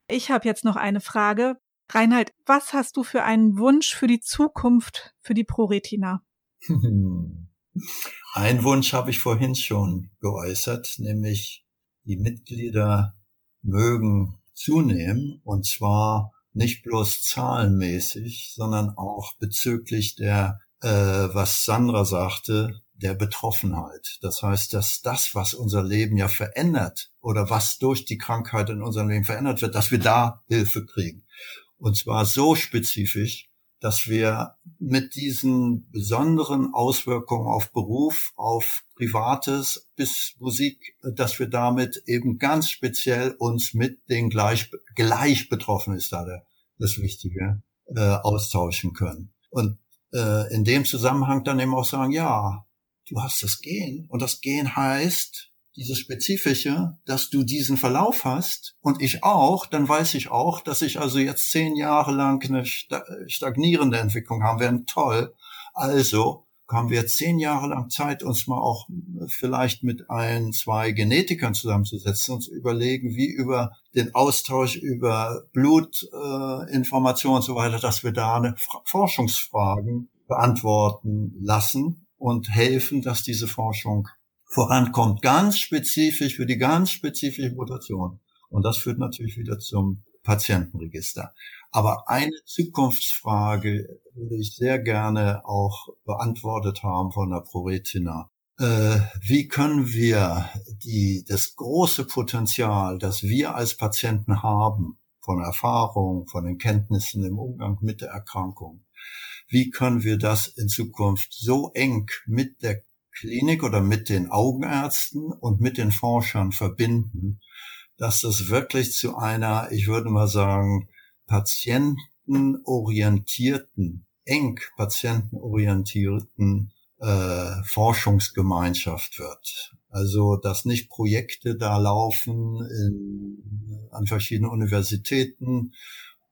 Ich 0.09 0.31
habe 0.31 0.47
jetzt 0.47 0.65
noch 0.65 0.77
eine 0.77 1.01
Frage. 1.01 1.57
Reinhard, 1.91 2.33
was 2.47 2.73
hast 2.73 2.97
du 2.97 3.03
für 3.03 3.23
einen 3.23 3.59
Wunsch 3.59 3.95
für 3.95 4.07
die 4.07 4.21
Zukunft 4.21 5.15
für 5.21 5.35
die 5.35 5.45
ProRetina? 5.45 6.23
Ein 8.35 8.65
Wunsch 8.65 8.93
habe 8.93 9.11
ich 9.11 9.19
vorhin 9.19 9.55
schon 9.55 10.11
geäußert, 10.21 10.97
nämlich 10.99 11.67
die 12.05 12.17
Mitglieder 12.17 13.15
mögen 13.63 14.39
zunehmen 14.55 15.41
und 15.45 15.67
zwar 15.67 16.33
nicht 16.57 16.83
bloß 16.83 17.23
zahlenmäßig, 17.23 18.53
sondern 18.55 18.97
auch 18.97 19.35
bezüglich 19.39 20.17
der, 20.17 20.59
äh, 20.81 20.89
was 20.89 21.65
Sandra 21.65 22.05
sagte, 22.05 22.81
der 22.95 23.15
Betroffenheit. 23.15 24.19
Das 24.23 24.43
heißt, 24.43 24.73
dass 24.73 25.03
das, 25.03 25.35
was 25.35 25.53
unser 25.53 25.85
Leben 25.85 26.17
ja 26.17 26.29
verändert 26.29 27.11
oder 27.21 27.51
was 27.51 27.77
durch 27.77 28.07
die 28.07 28.17
Krankheit 28.17 28.71
in 28.71 28.83
unserem 28.83 29.11
Leben 29.11 29.27
verändert 29.27 29.61
wird, 29.61 29.75
dass 29.75 29.91
wir 29.91 29.99
da 29.99 30.43
Hilfe 30.49 30.87
kriegen. 30.87 31.27
Und 31.77 31.99
zwar 31.99 32.25
so 32.25 32.55
spezifisch, 32.55 33.51
dass 33.81 34.09
wir 34.09 34.57
mit 34.79 35.15
diesen 35.15 35.91
besonderen 35.91 36.73
Auswirkungen 36.73 37.47
auf 37.47 37.73
Beruf, 37.73 38.33
auf 38.37 38.85
Privates 38.97 39.89
bis 39.97 40.35
Musik, 40.39 40.97
dass 41.15 41.39
wir 41.39 41.49
damit 41.49 42.03
eben 42.07 42.39
ganz 42.39 42.71
speziell 42.71 43.35
uns 43.39 43.75
mit 43.75 44.09
den 44.09 44.31
gleich, 44.31 44.71
gleich 44.95 45.49
Betroffenen 45.49 45.99
ist 45.99 46.13
da 46.13 46.25
der, 46.25 46.47
das 46.79 46.99
Wichtige, 46.99 47.63
äh, 47.95 48.01
austauschen 48.01 48.95
können. 48.95 49.33
Und 49.51 49.79
äh, 50.13 50.53
in 50.55 50.65
dem 50.65 50.85
Zusammenhang 50.85 51.45
dann 51.45 51.61
eben 51.61 51.75
auch 51.75 51.85
sagen, 51.85 52.13
ja, 52.13 52.67
du 53.09 53.23
hast 53.23 53.43
das 53.43 53.61
Gen 53.61 54.07
und 54.09 54.23
das 54.23 54.41
Gen 54.41 54.75
heißt, 54.75 55.53
dieses 55.77 55.99
Spezifische, 55.99 56.99
dass 57.05 57.31
du 57.31 57.45
diesen 57.45 57.77
Verlauf 57.77 58.25
hast 58.25 58.77
und 58.81 59.03
ich 59.03 59.23
auch, 59.23 59.67
dann 59.67 59.89
weiß 59.89 60.15
ich 60.15 60.31
auch, 60.31 60.61
dass 60.61 60.83
ich 60.83 60.99
also 60.99 61.19
jetzt 61.19 61.51
zehn 61.51 61.77
Jahre 61.77 62.13
lang 62.13 62.43
eine 62.45 62.65
stagnierende 62.65 63.99
Entwicklung 63.99 64.43
haben 64.43 64.61
werden. 64.61 64.87
Toll. 64.87 65.35
Also 65.75 66.47
haben 66.69 66.91
wir 66.91 67.07
zehn 67.07 67.39
Jahre 67.39 67.69
lang 67.69 67.91
Zeit, 67.91 68.23
uns 68.23 68.47
mal 68.49 68.59
auch 68.59 68.89
vielleicht 69.29 69.85
mit 69.85 70.11
ein, 70.11 70.53
zwei 70.53 70.91
Genetikern 70.93 71.55
zusammenzusetzen 71.55 72.35
und 72.35 72.41
zu 72.41 72.53
überlegen, 72.53 73.15
wie 73.15 73.31
über 73.31 73.73
den 73.95 74.15
Austausch 74.15 74.77
über 74.77 75.45
Blutinformation 75.53 77.33
äh, 77.33 77.37
und 77.37 77.43
so 77.43 77.55
weiter, 77.55 77.79
dass 77.79 78.03
wir 78.03 78.13
da 78.13 78.37
eine 78.37 78.57
Forschungsfragen 78.85 80.09
beantworten 80.27 81.35
lassen 81.41 82.07
und 82.17 82.49
helfen, 82.51 83.03
dass 83.03 83.23
diese 83.23 83.47
Forschung 83.47 84.09
vorankommt, 84.47 85.23
ganz 85.23 85.59
spezifisch 85.59 86.37
für 86.37 86.47
die 86.47 86.59
ganz 86.59 86.91
spezifische 86.91 87.55
Mutation. 87.55 88.21
Und 88.49 88.65
das 88.65 88.79
führt 88.79 88.99
natürlich 88.99 89.37
wieder 89.37 89.59
zum 89.59 90.05
Patientenregister. 90.23 91.35
Aber 91.71 92.09
eine 92.09 92.37
Zukunftsfrage 92.45 94.01
würde 94.15 94.37
ich 94.37 94.57
sehr 94.57 94.79
gerne 94.79 95.43
auch 95.45 95.89
beantwortet 96.05 96.83
haben 96.83 97.13
von 97.13 97.31
der 97.31 97.41
ProRetina. 97.41 98.31
Äh, 98.59 99.01
wie 99.21 99.49
können 99.49 99.93
wir 99.93 100.49
die, 100.85 101.25
das 101.29 101.55
große 101.57 102.07
Potenzial, 102.07 102.99
das 102.99 103.23
wir 103.23 103.55
als 103.55 103.77
Patienten 103.77 104.43
haben, 104.43 104.99
von 105.21 105.43
Erfahrung, 105.43 106.27
von 106.29 106.45
den 106.45 106.57
Kenntnissen 106.57 107.25
im 107.25 107.39
Umgang 107.39 107.79
mit 107.83 108.01
der 108.01 108.11
Erkrankung, 108.11 108.85
wie 109.49 109.71
können 109.71 110.03
wir 110.03 110.19
das 110.19 110.47
in 110.47 110.69
Zukunft 110.69 111.33
so 111.33 111.73
eng 111.75 112.09
mit 112.27 112.63
der 112.63 112.83
Klinik 113.19 113.63
oder 113.63 113.81
mit 113.81 114.09
den 114.09 114.29
Augenärzten 114.31 115.33
und 115.33 115.61
mit 115.61 115.79
den 115.79 115.93
Forschern 115.93 116.51
verbinden, 116.53 117.41
dass 117.97 118.21
das 118.21 118.49
wirklich 118.49 118.93
zu 118.93 119.17
einer, 119.17 119.73
ich 119.73 119.89
würde 119.89 120.11
mal 120.11 120.29
sagen, 120.29 120.89
patientenorientierten, 121.27 124.07
eng 124.25 124.61
patientenorientierten 124.77 126.73
äh, 126.99 127.63
Forschungsgemeinschaft 127.65 129.19
wird. 129.19 129.75
Also, 129.89 130.37
dass 130.37 130.65
nicht 130.65 130.89
Projekte 130.91 131.57
da 131.57 131.79
laufen 131.79 132.61
in, 132.61 133.89
an 133.93 134.07
verschiedenen 134.07 134.51
Universitäten 134.51 135.73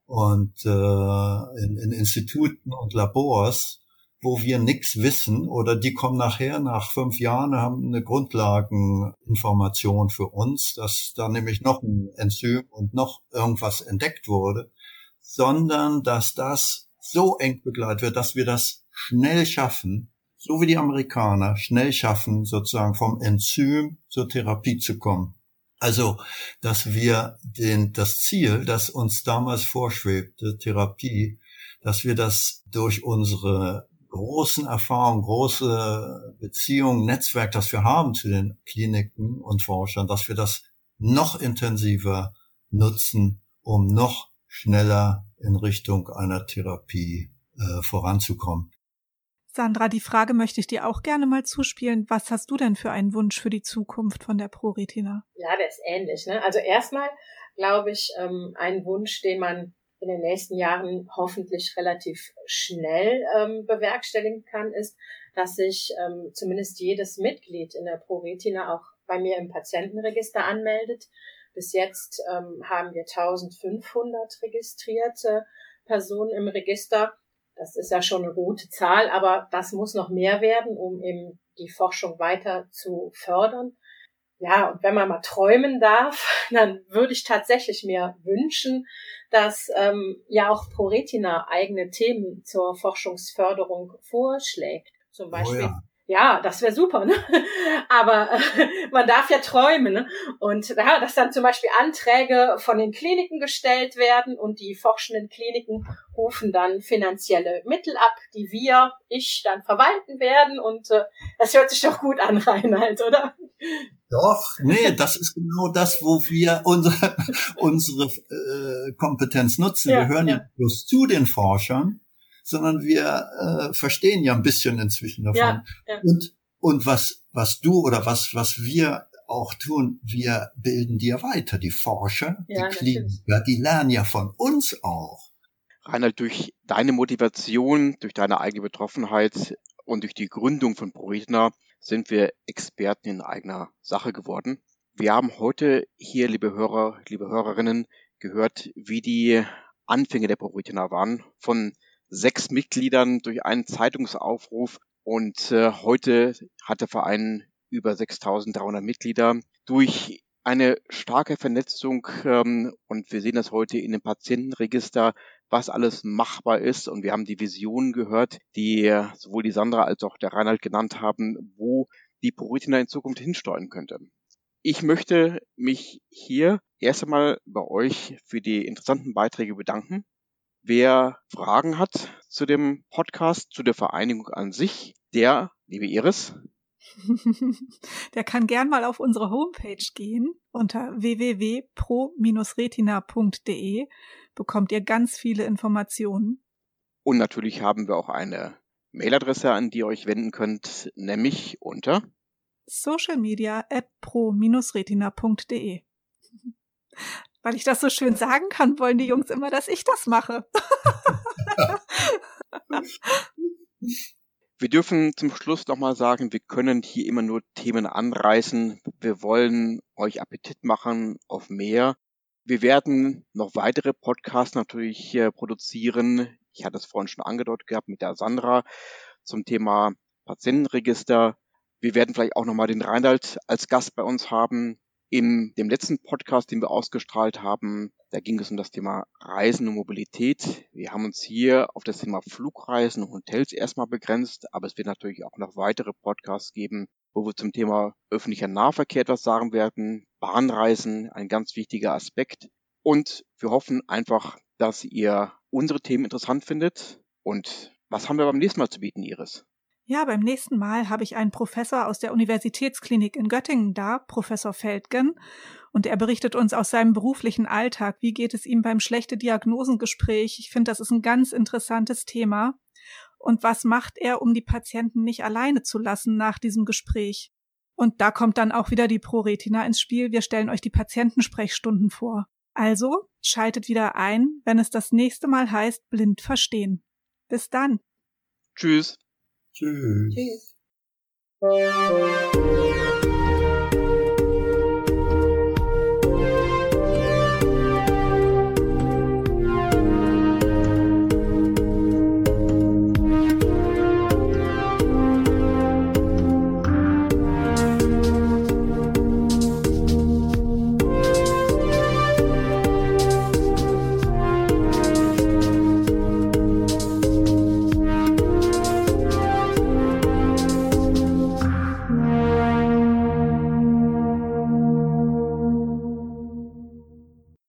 und 0.06 0.64
äh, 0.66 1.64
in, 1.64 1.78
in 1.78 1.92
Instituten 1.92 2.72
und 2.72 2.92
Labors, 2.92 3.80
wo 4.24 4.40
wir 4.40 4.58
nichts 4.58 4.96
wissen 4.96 5.48
oder 5.48 5.76
die 5.76 5.92
kommen 5.92 6.16
nachher 6.16 6.58
nach 6.58 6.90
fünf 6.90 7.20
Jahren 7.20 7.54
haben 7.54 7.86
eine 7.86 8.02
Grundlageninformation 8.02 10.08
für 10.08 10.28
uns, 10.28 10.72
dass 10.74 11.12
da 11.14 11.28
nämlich 11.28 11.60
noch 11.60 11.82
ein 11.82 12.08
Enzym 12.16 12.64
und 12.70 12.94
noch 12.94 13.20
irgendwas 13.30 13.82
entdeckt 13.82 14.26
wurde, 14.26 14.72
sondern 15.20 16.02
dass 16.02 16.32
das 16.32 16.88
so 16.98 17.36
eng 17.36 17.60
begleitet 17.62 18.00
wird, 18.00 18.16
dass 18.16 18.34
wir 18.34 18.46
das 18.46 18.86
schnell 18.90 19.44
schaffen, 19.44 20.10
so 20.38 20.58
wie 20.60 20.66
die 20.66 20.78
Amerikaner 20.78 21.58
schnell 21.58 21.92
schaffen, 21.92 22.46
sozusagen 22.46 22.94
vom 22.94 23.20
Enzym 23.20 23.98
zur 24.08 24.26
Therapie 24.28 24.78
zu 24.78 24.98
kommen. 24.98 25.34
Also, 25.80 26.18
dass 26.62 26.94
wir 26.94 27.36
den, 27.42 27.92
das 27.92 28.20
Ziel, 28.20 28.64
das 28.64 28.88
uns 28.88 29.22
damals 29.22 29.64
vorschwebte, 29.64 30.56
Therapie, 30.56 31.38
dass 31.82 32.04
wir 32.04 32.14
das 32.14 32.62
durch 32.70 33.04
unsere 33.04 33.86
großen 34.14 34.66
Erfahrung, 34.66 35.22
große 35.22 36.36
Beziehung, 36.38 37.04
Netzwerk, 37.04 37.50
das 37.50 37.72
wir 37.72 37.82
haben 37.82 38.14
zu 38.14 38.28
den 38.28 38.56
Kliniken 38.64 39.40
und 39.40 39.60
Forschern, 39.60 40.06
dass 40.06 40.28
wir 40.28 40.36
das 40.36 40.62
noch 40.98 41.40
intensiver 41.40 42.32
nutzen, 42.70 43.42
um 43.62 43.88
noch 43.88 44.30
schneller 44.46 45.26
in 45.38 45.56
Richtung 45.56 46.08
einer 46.08 46.46
Therapie 46.46 47.32
äh, 47.58 47.82
voranzukommen. 47.82 48.70
Sandra, 49.48 49.88
die 49.88 50.00
Frage 50.00 50.32
möchte 50.32 50.60
ich 50.60 50.68
dir 50.68 50.86
auch 50.86 51.02
gerne 51.02 51.26
mal 51.26 51.44
zuspielen. 51.44 52.06
Was 52.08 52.30
hast 52.30 52.52
du 52.52 52.56
denn 52.56 52.76
für 52.76 52.92
einen 52.92 53.14
Wunsch 53.14 53.40
für 53.40 53.50
die 53.50 53.62
Zukunft 53.62 54.22
von 54.22 54.38
der 54.38 54.48
ProRetina? 54.48 55.24
Ja, 55.34 55.56
der 55.58 55.68
ist 55.68 55.80
ähnlich. 55.88 56.26
Ne? 56.26 56.40
Also 56.44 56.60
erstmal 56.60 57.08
glaube 57.56 57.90
ich, 57.90 58.10
ähm, 58.20 58.54
ein 58.56 58.84
Wunsch, 58.84 59.22
den 59.22 59.40
man 59.40 59.74
in 60.04 60.10
den 60.10 60.20
nächsten 60.20 60.56
Jahren 60.56 61.08
hoffentlich 61.16 61.74
relativ 61.76 62.32
schnell 62.44 63.24
ähm, 63.38 63.64
bewerkstelligen 63.66 64.44
kann, 64.44 64.72
ist, 64.72 64.96
dass 65.34 65.56
sich 65.56 65.90
ähm, 66.04 66.30
zumindest 66.34 66.78
jedes 66.78 67.16
Mitglied 67.16 67.74
in 67.74 67.86
der 67.86 67.96
ProRetina 67.96 68.74
auch 68.74 68.84
bei 69.06 69.18
mir 69.18 69.38
im 69.38 69.48
Patientenregister 69.48 70.44
anmeldet. 70.44 71.06
Bis 71.54 71.72
jetzt 71.72 72.22
ähm, 72.30 72.62
haben 72.68 72.92
wir 72.92 73.02
1500 73.02 74.42
registrierte 74.42 75.46
Personen 75.86 76.30
im 76.30 76.48
Register. 76.48 77.14
Das 77.56 77.76
ist 77.76 77.90
ja 77.90 78.02
schon 78.02 78.24
eine 78.24 78.34
gute 78.34 78.68
Zahl, 78.68 79.08
aber 79.08 79.48
das 79.52 79.72
muss 79.72 79.94
noch 79.94 80.10
mehr 80.10 80.40
werden, 80.42 80.76
um 80.76 81.02
eben 81.02 81.40
die 81.58 81.70
Forschung 81.70 82.18
weiter 82.18 82.68
zu 82.70 83.10
fördern. 83.14 83.76
Ja, 84.46 84.68
und 84.68 84.82
wenn 84.82 84.94
man 84.94 85.08
mal 85.08 85.20
träumen 85.20 85.80
darf, 85.80 86.46
dann 86.50 86.80
würde 86.88 87.14
ich 87.14 87.24
tatsächlich 87.24 87.82
mir 87.84 88.14
wünschen, 88.24 88.86
dass 89.30 89.68
ähm, 89.74 90.22
ja 90.28 90.50
auch 90.50 90.68
ProRetina 90.68 91.46
eigene 91.48 91.88
Themen 91.90 92.44
zur 92.44 92.76
Forschungsförderung 92.76 93.94
vorschlägt. 94.02 94.90
Zum 95.12 95.28
oh 95.28 95.30
Beispiel 95.30 95.60
oh 95.60 95.62
ja. 95.62 95.82
Ja, 96.06 96.40
das 96.42 96.60
wäre 96.60 96.72
super, 96.72 97.06
ne? 97.06 97.14
Aber 97.88 98.30
äh, 98.30 98.66
man 98.92 99.06
darf 99.06 99.30
ja 99.30 99.38
träumen, 99.38 99.94
ne? 99.94 100.06
Und 100.38 100.68
ja, 100.68 101.00
dass 101.00 101.14
dann 101.14 101.32
zum 101.32 101.42
Beispiel 101.42 101.70
Anträge 101.80 102.56
von 102.58 102.76
den 102.76 102.92
Kliniken 102.92 103.40
gestellt 103.40 103.96
werden 103.96 104.38
und 104.38 104.60
die 104.60 104.74
forschenden 104.74 105.30
Kliniken 105.30 105.86
rufen 106.14 106.52
dann 106.52 106.82
finanzielle 106.82 107.62
Mittel 107.64 107.96
ab, 107.96 108.16
die 108.34 108.48
wir, 108.50 108.92
ich, 109.08 109.40
dann 109.44 109.62
verwalten 109.62 110.20
werden. 110.20 110.60
Und 110.60 110.90
äh, 110.90 111.04
das 111.38 111.54
hört 111.54 111.70
sich 111.70 111.80
doch 111.80 111.98
gut 112.00 112.20
an, 112.20 112.36
Reinhard, 112.46 113.00
oder? 113.00 113.34
Doch, 114.10 114.58
nee, 114.62 114.92
das 114.96 115.16
ist 115.16 115.34
genau 115.34 115.72
das, 115.72 115.98
wo 116.00 116.22
wir 116.28 116.62
unsere, 116.64 117.16
unsere 117.56 118.04
äh, 118.06 118.92
Kompetenz 118.92 119.58
nutzen. 119.58 119.90
Ja, 119.90 120.00
wir 120.00 120.08
hören 120.08 120.28
ja. 120.28 120.36
ja 120.36 120.44
bloß 120.56 120.86
zu 120.86 121.06
den 121.06 121.26
Forschern 121.26 122.00
sondern 122.44 122.82
wir 122.82 123.24
äh, 123.40 123.74
verstehen 123.74 124.22
ja 124.22 124.34
ein 124.34 124.42
bisschen 124.42 124.78
inzwischen 124.78 125.24
davon. 125.24 125.38
Ja, 125.38 125.64
ja. 125.88 126.00
Und, 126.02 126.36
und 126.60 126.86
was, 126.86 127.24
was 127.32 127.60
du 127.60 127.80
oder 127.80 128.06
was, 128.06 128.34
was 128.34 128.62
wir 128.62 129.06
auch 129.26 129.54
tun, 129.54 130.00
wir 130.04 130.50
bilden 130.56 130.98
dir 130.98 131.22
weiter. 131.22 131.58
Die 131.58 131.70
Forscher, 131.70 132.44
ja, 132.46 132.68
die 132.68 132.76
Kliniker, 132.76 133.40
die 133.46 133.56
lernen 133.56 133.90
ja 133.90 134.04
von 134.04 134.32
uns 134.36 134.78
auch. 134.82 135.30
Reinhard, 135.86 136.20
durch 136.20 136.54
deine 136.64 136.92
Motivation, 136.92 137.96
durch 138.00 138.12
deine 138.12 138.40
eigene 138.40 138.62
Betroffenheit 138.62 139.56
und 139.84 140.02
durch 140.02 140.14
die 140.14 140.28
Gründung 140.28 140.76
von 140.76 140.92
ProRetina 140.92 141.50
sind 141.84 142.10
wir 142.10 142.32
Experten 142.46 143.10
in 143.10 143.20
eigener 143.20 143.68
Sache 143.82 144.12
geworden. 144.12 144.58
Wir 144.94 145.12
haben 145.12 145.38
heute 145.38 145.86
hier, 145.96 146.28
liebe 146.28 146.52
Hörer, 146.52 146.98
liebe 147.08 147.28
Hörerinnen, 147.28 147.86
gehört, 148.20 148.70
wie 148.74 149.02
die 149.02 149.44
Anfänge 149.86 150.26
der 150.26 150.36
ProRetina 150.36 150.90
waren. 150.90 151.22
Von 151.38 151.74
sechs 152.08 152.50
Mitgliedern 152.50 153.18
durch 153.18 153.44
einen 153.44 153.66
Zeitungsaufruf 153.66 154.78
und 155.02 155.52
äh, 155.52 155.72
heute 155.72 156.32
hat 156.62 156.80
der 156.80 156.88
Verein 156.88 157.44
über 157.68 157.94
6300 157.94 158.82
Mitglieder. 158.82 159.38
Durch 159.66 160.24
eine 160.42 160.78
starke 160.88 161.36
Vernetzung 161.36 162.06
ähm, 162.24 162.74
und 162.86 163.12
wir 163.12 163.20
sehen 163.20 163.34
das 163.34 163.50
heute 163.50 163.76
in 163.78 163.92
dem 163.92 164.00
Patientenregister, 164.00 165.12
was 165.50 165.68
alles 165.68 166.04
machbar 166.04 166.60
ist 166.60 166.88
und 166.88 167.02
wir 167.02 167.12
haben 167.12 167.24
die 167.24 167.38
Visionen 167.38 167.92
gehört, 167.92 168.38
die 168.56 168.90
sowohl 169.16 169.42
die 169.42 169.52
Sandra 169.52 169.84
als 169.84 170.02
auch 170.02 170.16
der 170.18 170.32
Reinhard 170.32 170.62
genannt 170.62 171.00
haben, 171.00 171.52
wo 171.56 171.88
die 172.22 172.32
ProRetina 172.32 172.80
in 172.80 172.88
Zukunft 172.88 173.20
hinsteuern 173.20 173.68
könnte. 173.68 173.98
Ich 174.62 174.82
möchte 174.82 175.40
mich 175.56 176.00
hier 176.08 176.60
erst 176.78 177.04
einmal 177.04 177.38
bei 177.44 177.60
euch 177.60 178.16
für 178.24 178.40
die 178.40 178.66
interessanten 178.66 179.12
Beiträge 179.12 179.54
bedanken. 179.54 180.04
Wer 180.62 181.18
Fragen 181.28 181.78
hat 181.78 182.08
zu 182.28 182.46
dem 182.46 182.84
Podcast, 182.90 183.52
zu 183.52 183.62
der 183.62 183.74
Vereinigung 183.74 184.28
an 184.28 184.52
sich, 184.52 184.94
der, 185.12 185.52
liebe 185.66 185.86
Iris, 185.86 186.34
der 188.14 188.24
kann 188.24 188.46
gern 188.46 188.68
mal 188.68 188.84
auf 188.84 189.00
unsere 189.00 189.30
Homepage 189.30 189.84
gehen. 189.94 190.34
Unter 190.52 190.92
www.pro-retina.de 190.96 193.88
bekommt 194.34 194.72
ihr 194.72 194.80
ganz 194.80 195.16
viele 195.16 195.44
Informationen. 195.44 196.42
Und 197.02 197.18
natürlich 197.18 197.62
haben 197.62 197.88
wir 197.88 197.96
auch 197.96 198.08
eine 198.08 198.56
Mailadresse, 198.92 199.52
an 199.52 199.70
die 199.70 199.78
ihr 199.78 199.86
euch 199.86 200.06
wenden 200.06 200.30
könnt, 200.30 200.92
nämlich 200.96 201.60
unter 201.60 202.02
socialmedia 202.66 203.64
at 203.70 203.88
pro-retina.de. 204.00 205.82
Weil 207.42 207.56
ich 207.56 207.64
das 207.64 207.80
so 207.80 207.90
schön 207.90 208.16
sagen 208.16 208.48
kann, 208.48 208.78
wollen 208.78 208.96
die 208.96 209.06
Jungs 209.06 209.28
immer, 209.28 209.50
dass 209.50 209.68
ich 209.68 209.84
das 209.84 210.06
mache. 210.06 210.48
Wir 214.58 214.68
dürfen 214.70 215.12
zum 215.16 215.30
Schluss 215.34 215.66
nochmal 215.66 215.96
sagen, 215.96 216.32
wir 216.32 216.38
können 216.40 216.82
hier 216.82 217.06
immer 217.06 217.22
nur 217.22 217.42
Themen 217.54 217.86
anreißen. 217.86 218.80
Wir 219.00 219.20
wollen 219.20 219.80
euch 219.96 220.22
Appetit 220.22 220.62
machen 220.62 221.18
auf 221.26 221.50
mehr. 221.50 221.96
Wir 222.46 222.60
werden 222.60 223.24
noch 223.32 223.54
weitere 223.54 223.94
Podcasts 223.94 224.54
natürlich 224.54 225.18
produzieren. 225.34 226.36
Ich 226.52 226.66
hatte 226.66 226.76
es 226.76 226.84
vorhin 226.84 227.08
schon 227.08 227.24
angedeutet 227.24 227.66
gehabt 227.66 227.88
mit 227.88 228.02
der 228.02 228.16
Sandra 228.16 228.64
zum 229.22 229.46
Thema 229.46 229.92
Patientenregister. 230.26 231.38
Wir 231.80 231.94
werden 231.94 232.14
vielleicht 232.14 232.36
auch 232.36 232.44
nochmal 232.44 232.66
den 232.66 232.82
Reinhard 232.82 233.38
als 233.46 233.66
Gast 233.68 233.96
bei 233.96 234.02
uns 234.02 234.30
haben. 234.30 234.78
In 235.08 235.54
dem 235.56 235.70
letzten 235.70 235.98
Podcast, 236.02 236.50
den 236.50 236.60
wir 236.60 236.70
ausgestrahlt 236.70 237.40
haben, 237.40 237.94
da 238.10 238.20
ging 238.20 238.38
es 238.38 238.50
um 238.50 238.58
das 238.58 238.70
Thema 238.70 239.06
Reisen 239.20 239.66
und 239.68 239.76
Mobilität. 239.76 240.68
Wir 240.72 240.92
haben 240.92 241.06
uns 241.06 241.22
hier 241.22 241.68
auf 241.74 241.82
das 241.82 242.00
Thema 242.00 242.20
Flugreisen 242.28 243.04
und 243.04 243.10
Hotels 243.10 243.52
erstmal 243.52 243.86
begrenzt, 243.86 244.52
aber 244.52 244.66
es 244.66 244.76
wird 244.76 244.86
natürlich 244.86 245.24
auch 245.24 245.38
noch 245.38 245.56
weitere 245.56 245.92
Podcasts 245.94 246.52
geben, 246.52 246.88
wo 247.14 247.24
wir 247.24 247.34
zum 247.34 247.52
Thema 247.52 247.94
öffentlicher 248.10 248.48
Nahverkehr 248.48 249.02
etwas 249.02 249.22
sagen 249.22 249.52
werden, 249.52 250.04
Bahnreisen, 250.20 251.10
ein 251.10 251.28
ganz 251.28 251.56
wichtiger 251.56 251.94
Aspekt. 251.94 252.48
Und 252.82 253.24
wir 253.38 253.50
hoffen 253.50 253.82
einfach, 253.86 254.38
dass 254.58 254.84
ihr 254.84 255.32
unsere 255.50 255.80
Themen 255.80 256.04
interessant 256.04 256.44
findet. 256.44 257.00
Und 257.22 257.72
was 257.88 258.08
haben 258.08 258.18
wir 258.18 258.26
beim 258.26 258.38
nächsten 258.38 258.60
Mal 258.60 258.68
zu 258.68 258.80
bieten, 258.80 259.02
Iris? 259.02 259.44
Ja, 259.86 260.04
beim 260.06 260.20
nächsten 260.20 260.56
Mal 260.56 260.88
habe 260.88 261.02
ich 261.02 261.14
einen 261.16 261.30
Professor 261.30 261.86
aus 261.86 261.98
der 261.98 262.12
Universitätsklinik 262.12 263.16
in 263.16 263.28
Göttingen 263.28 263.74
da, 263.74 263.98
Professor 263.98 264.54
Feldgen, 264.54 265.14
und 265.72 265.86
er 265.86 265.96
berichtet 265.96 266.36
uns 266.36 266.54
aus 266.54 266.70
seinem 266.70 266.92
beruflichen 266.92 267.46
Alltag, 267.46 267.96
wie 268.00 268.12
geht 268.12 268.32
es 268.32 268.46
ihm 268.46 268.62
beim 268.62 268.80
schlechte 268.80 269.16
Diagnosengespräch. 269.16 270.38
Ich 270.38 270.50
finde, 270.50 270.70
das 270.70 270.80
ist 270.80 270.90
ein 270.90 271.02
ganz 271.02 271.32
interessantes 271.32 272.04
Thema. 272.04 272.54
Und 273.24 273.42
was 273.42 273.64
macht 273.64 273.96
er, 273.96 274.20
um 274.20 274.34
die 274.34 274.42
Patienten 274.42 275.02
nicht 275.02 275.24
alleine 275.24 275.62
zu 275.62 275.78
lassen 275.78 276.18
nach 276.18 276.38
diesem 276.38 276.66
Gespräch? 276.66 277.32
Und 277.74 278.02
da 278.02 278.10
kommt 278.10 278.36
dann 278.36 278.52
auch 278.52 278.70
wieder 278.70 278.86
die 278.86 278.98
ProRetina 278.98 279.64
ins 279.64 279.80
Spiel. 279.80 280.12
Wir 280.12 280.20
stellen 280.20 280.50
euch 280.50 280.60
die 280.60 280.68
Patientensprechstunden 280.68 281.88
vor. 281.88 282.26
Also 282.52 283.08
schaltet 283.22 283.68
wieder 283.68 283.96
ein, 283.96 284.42
wenn 284.44 284.58
es 284.58 284.68
das 284.68 284.92
nächste 284.92 285.26
Mal 285.26 285.50
heißt 285.50 285.88
blind 285.88 286.20
verstehen. 286.20 286.84
Bis 287.28 287.48
dann. 287.48 287.80
Tschüss. 288.54 288.98
Tschüss. 289.54 290.54
Tschüss. 291.40 292.73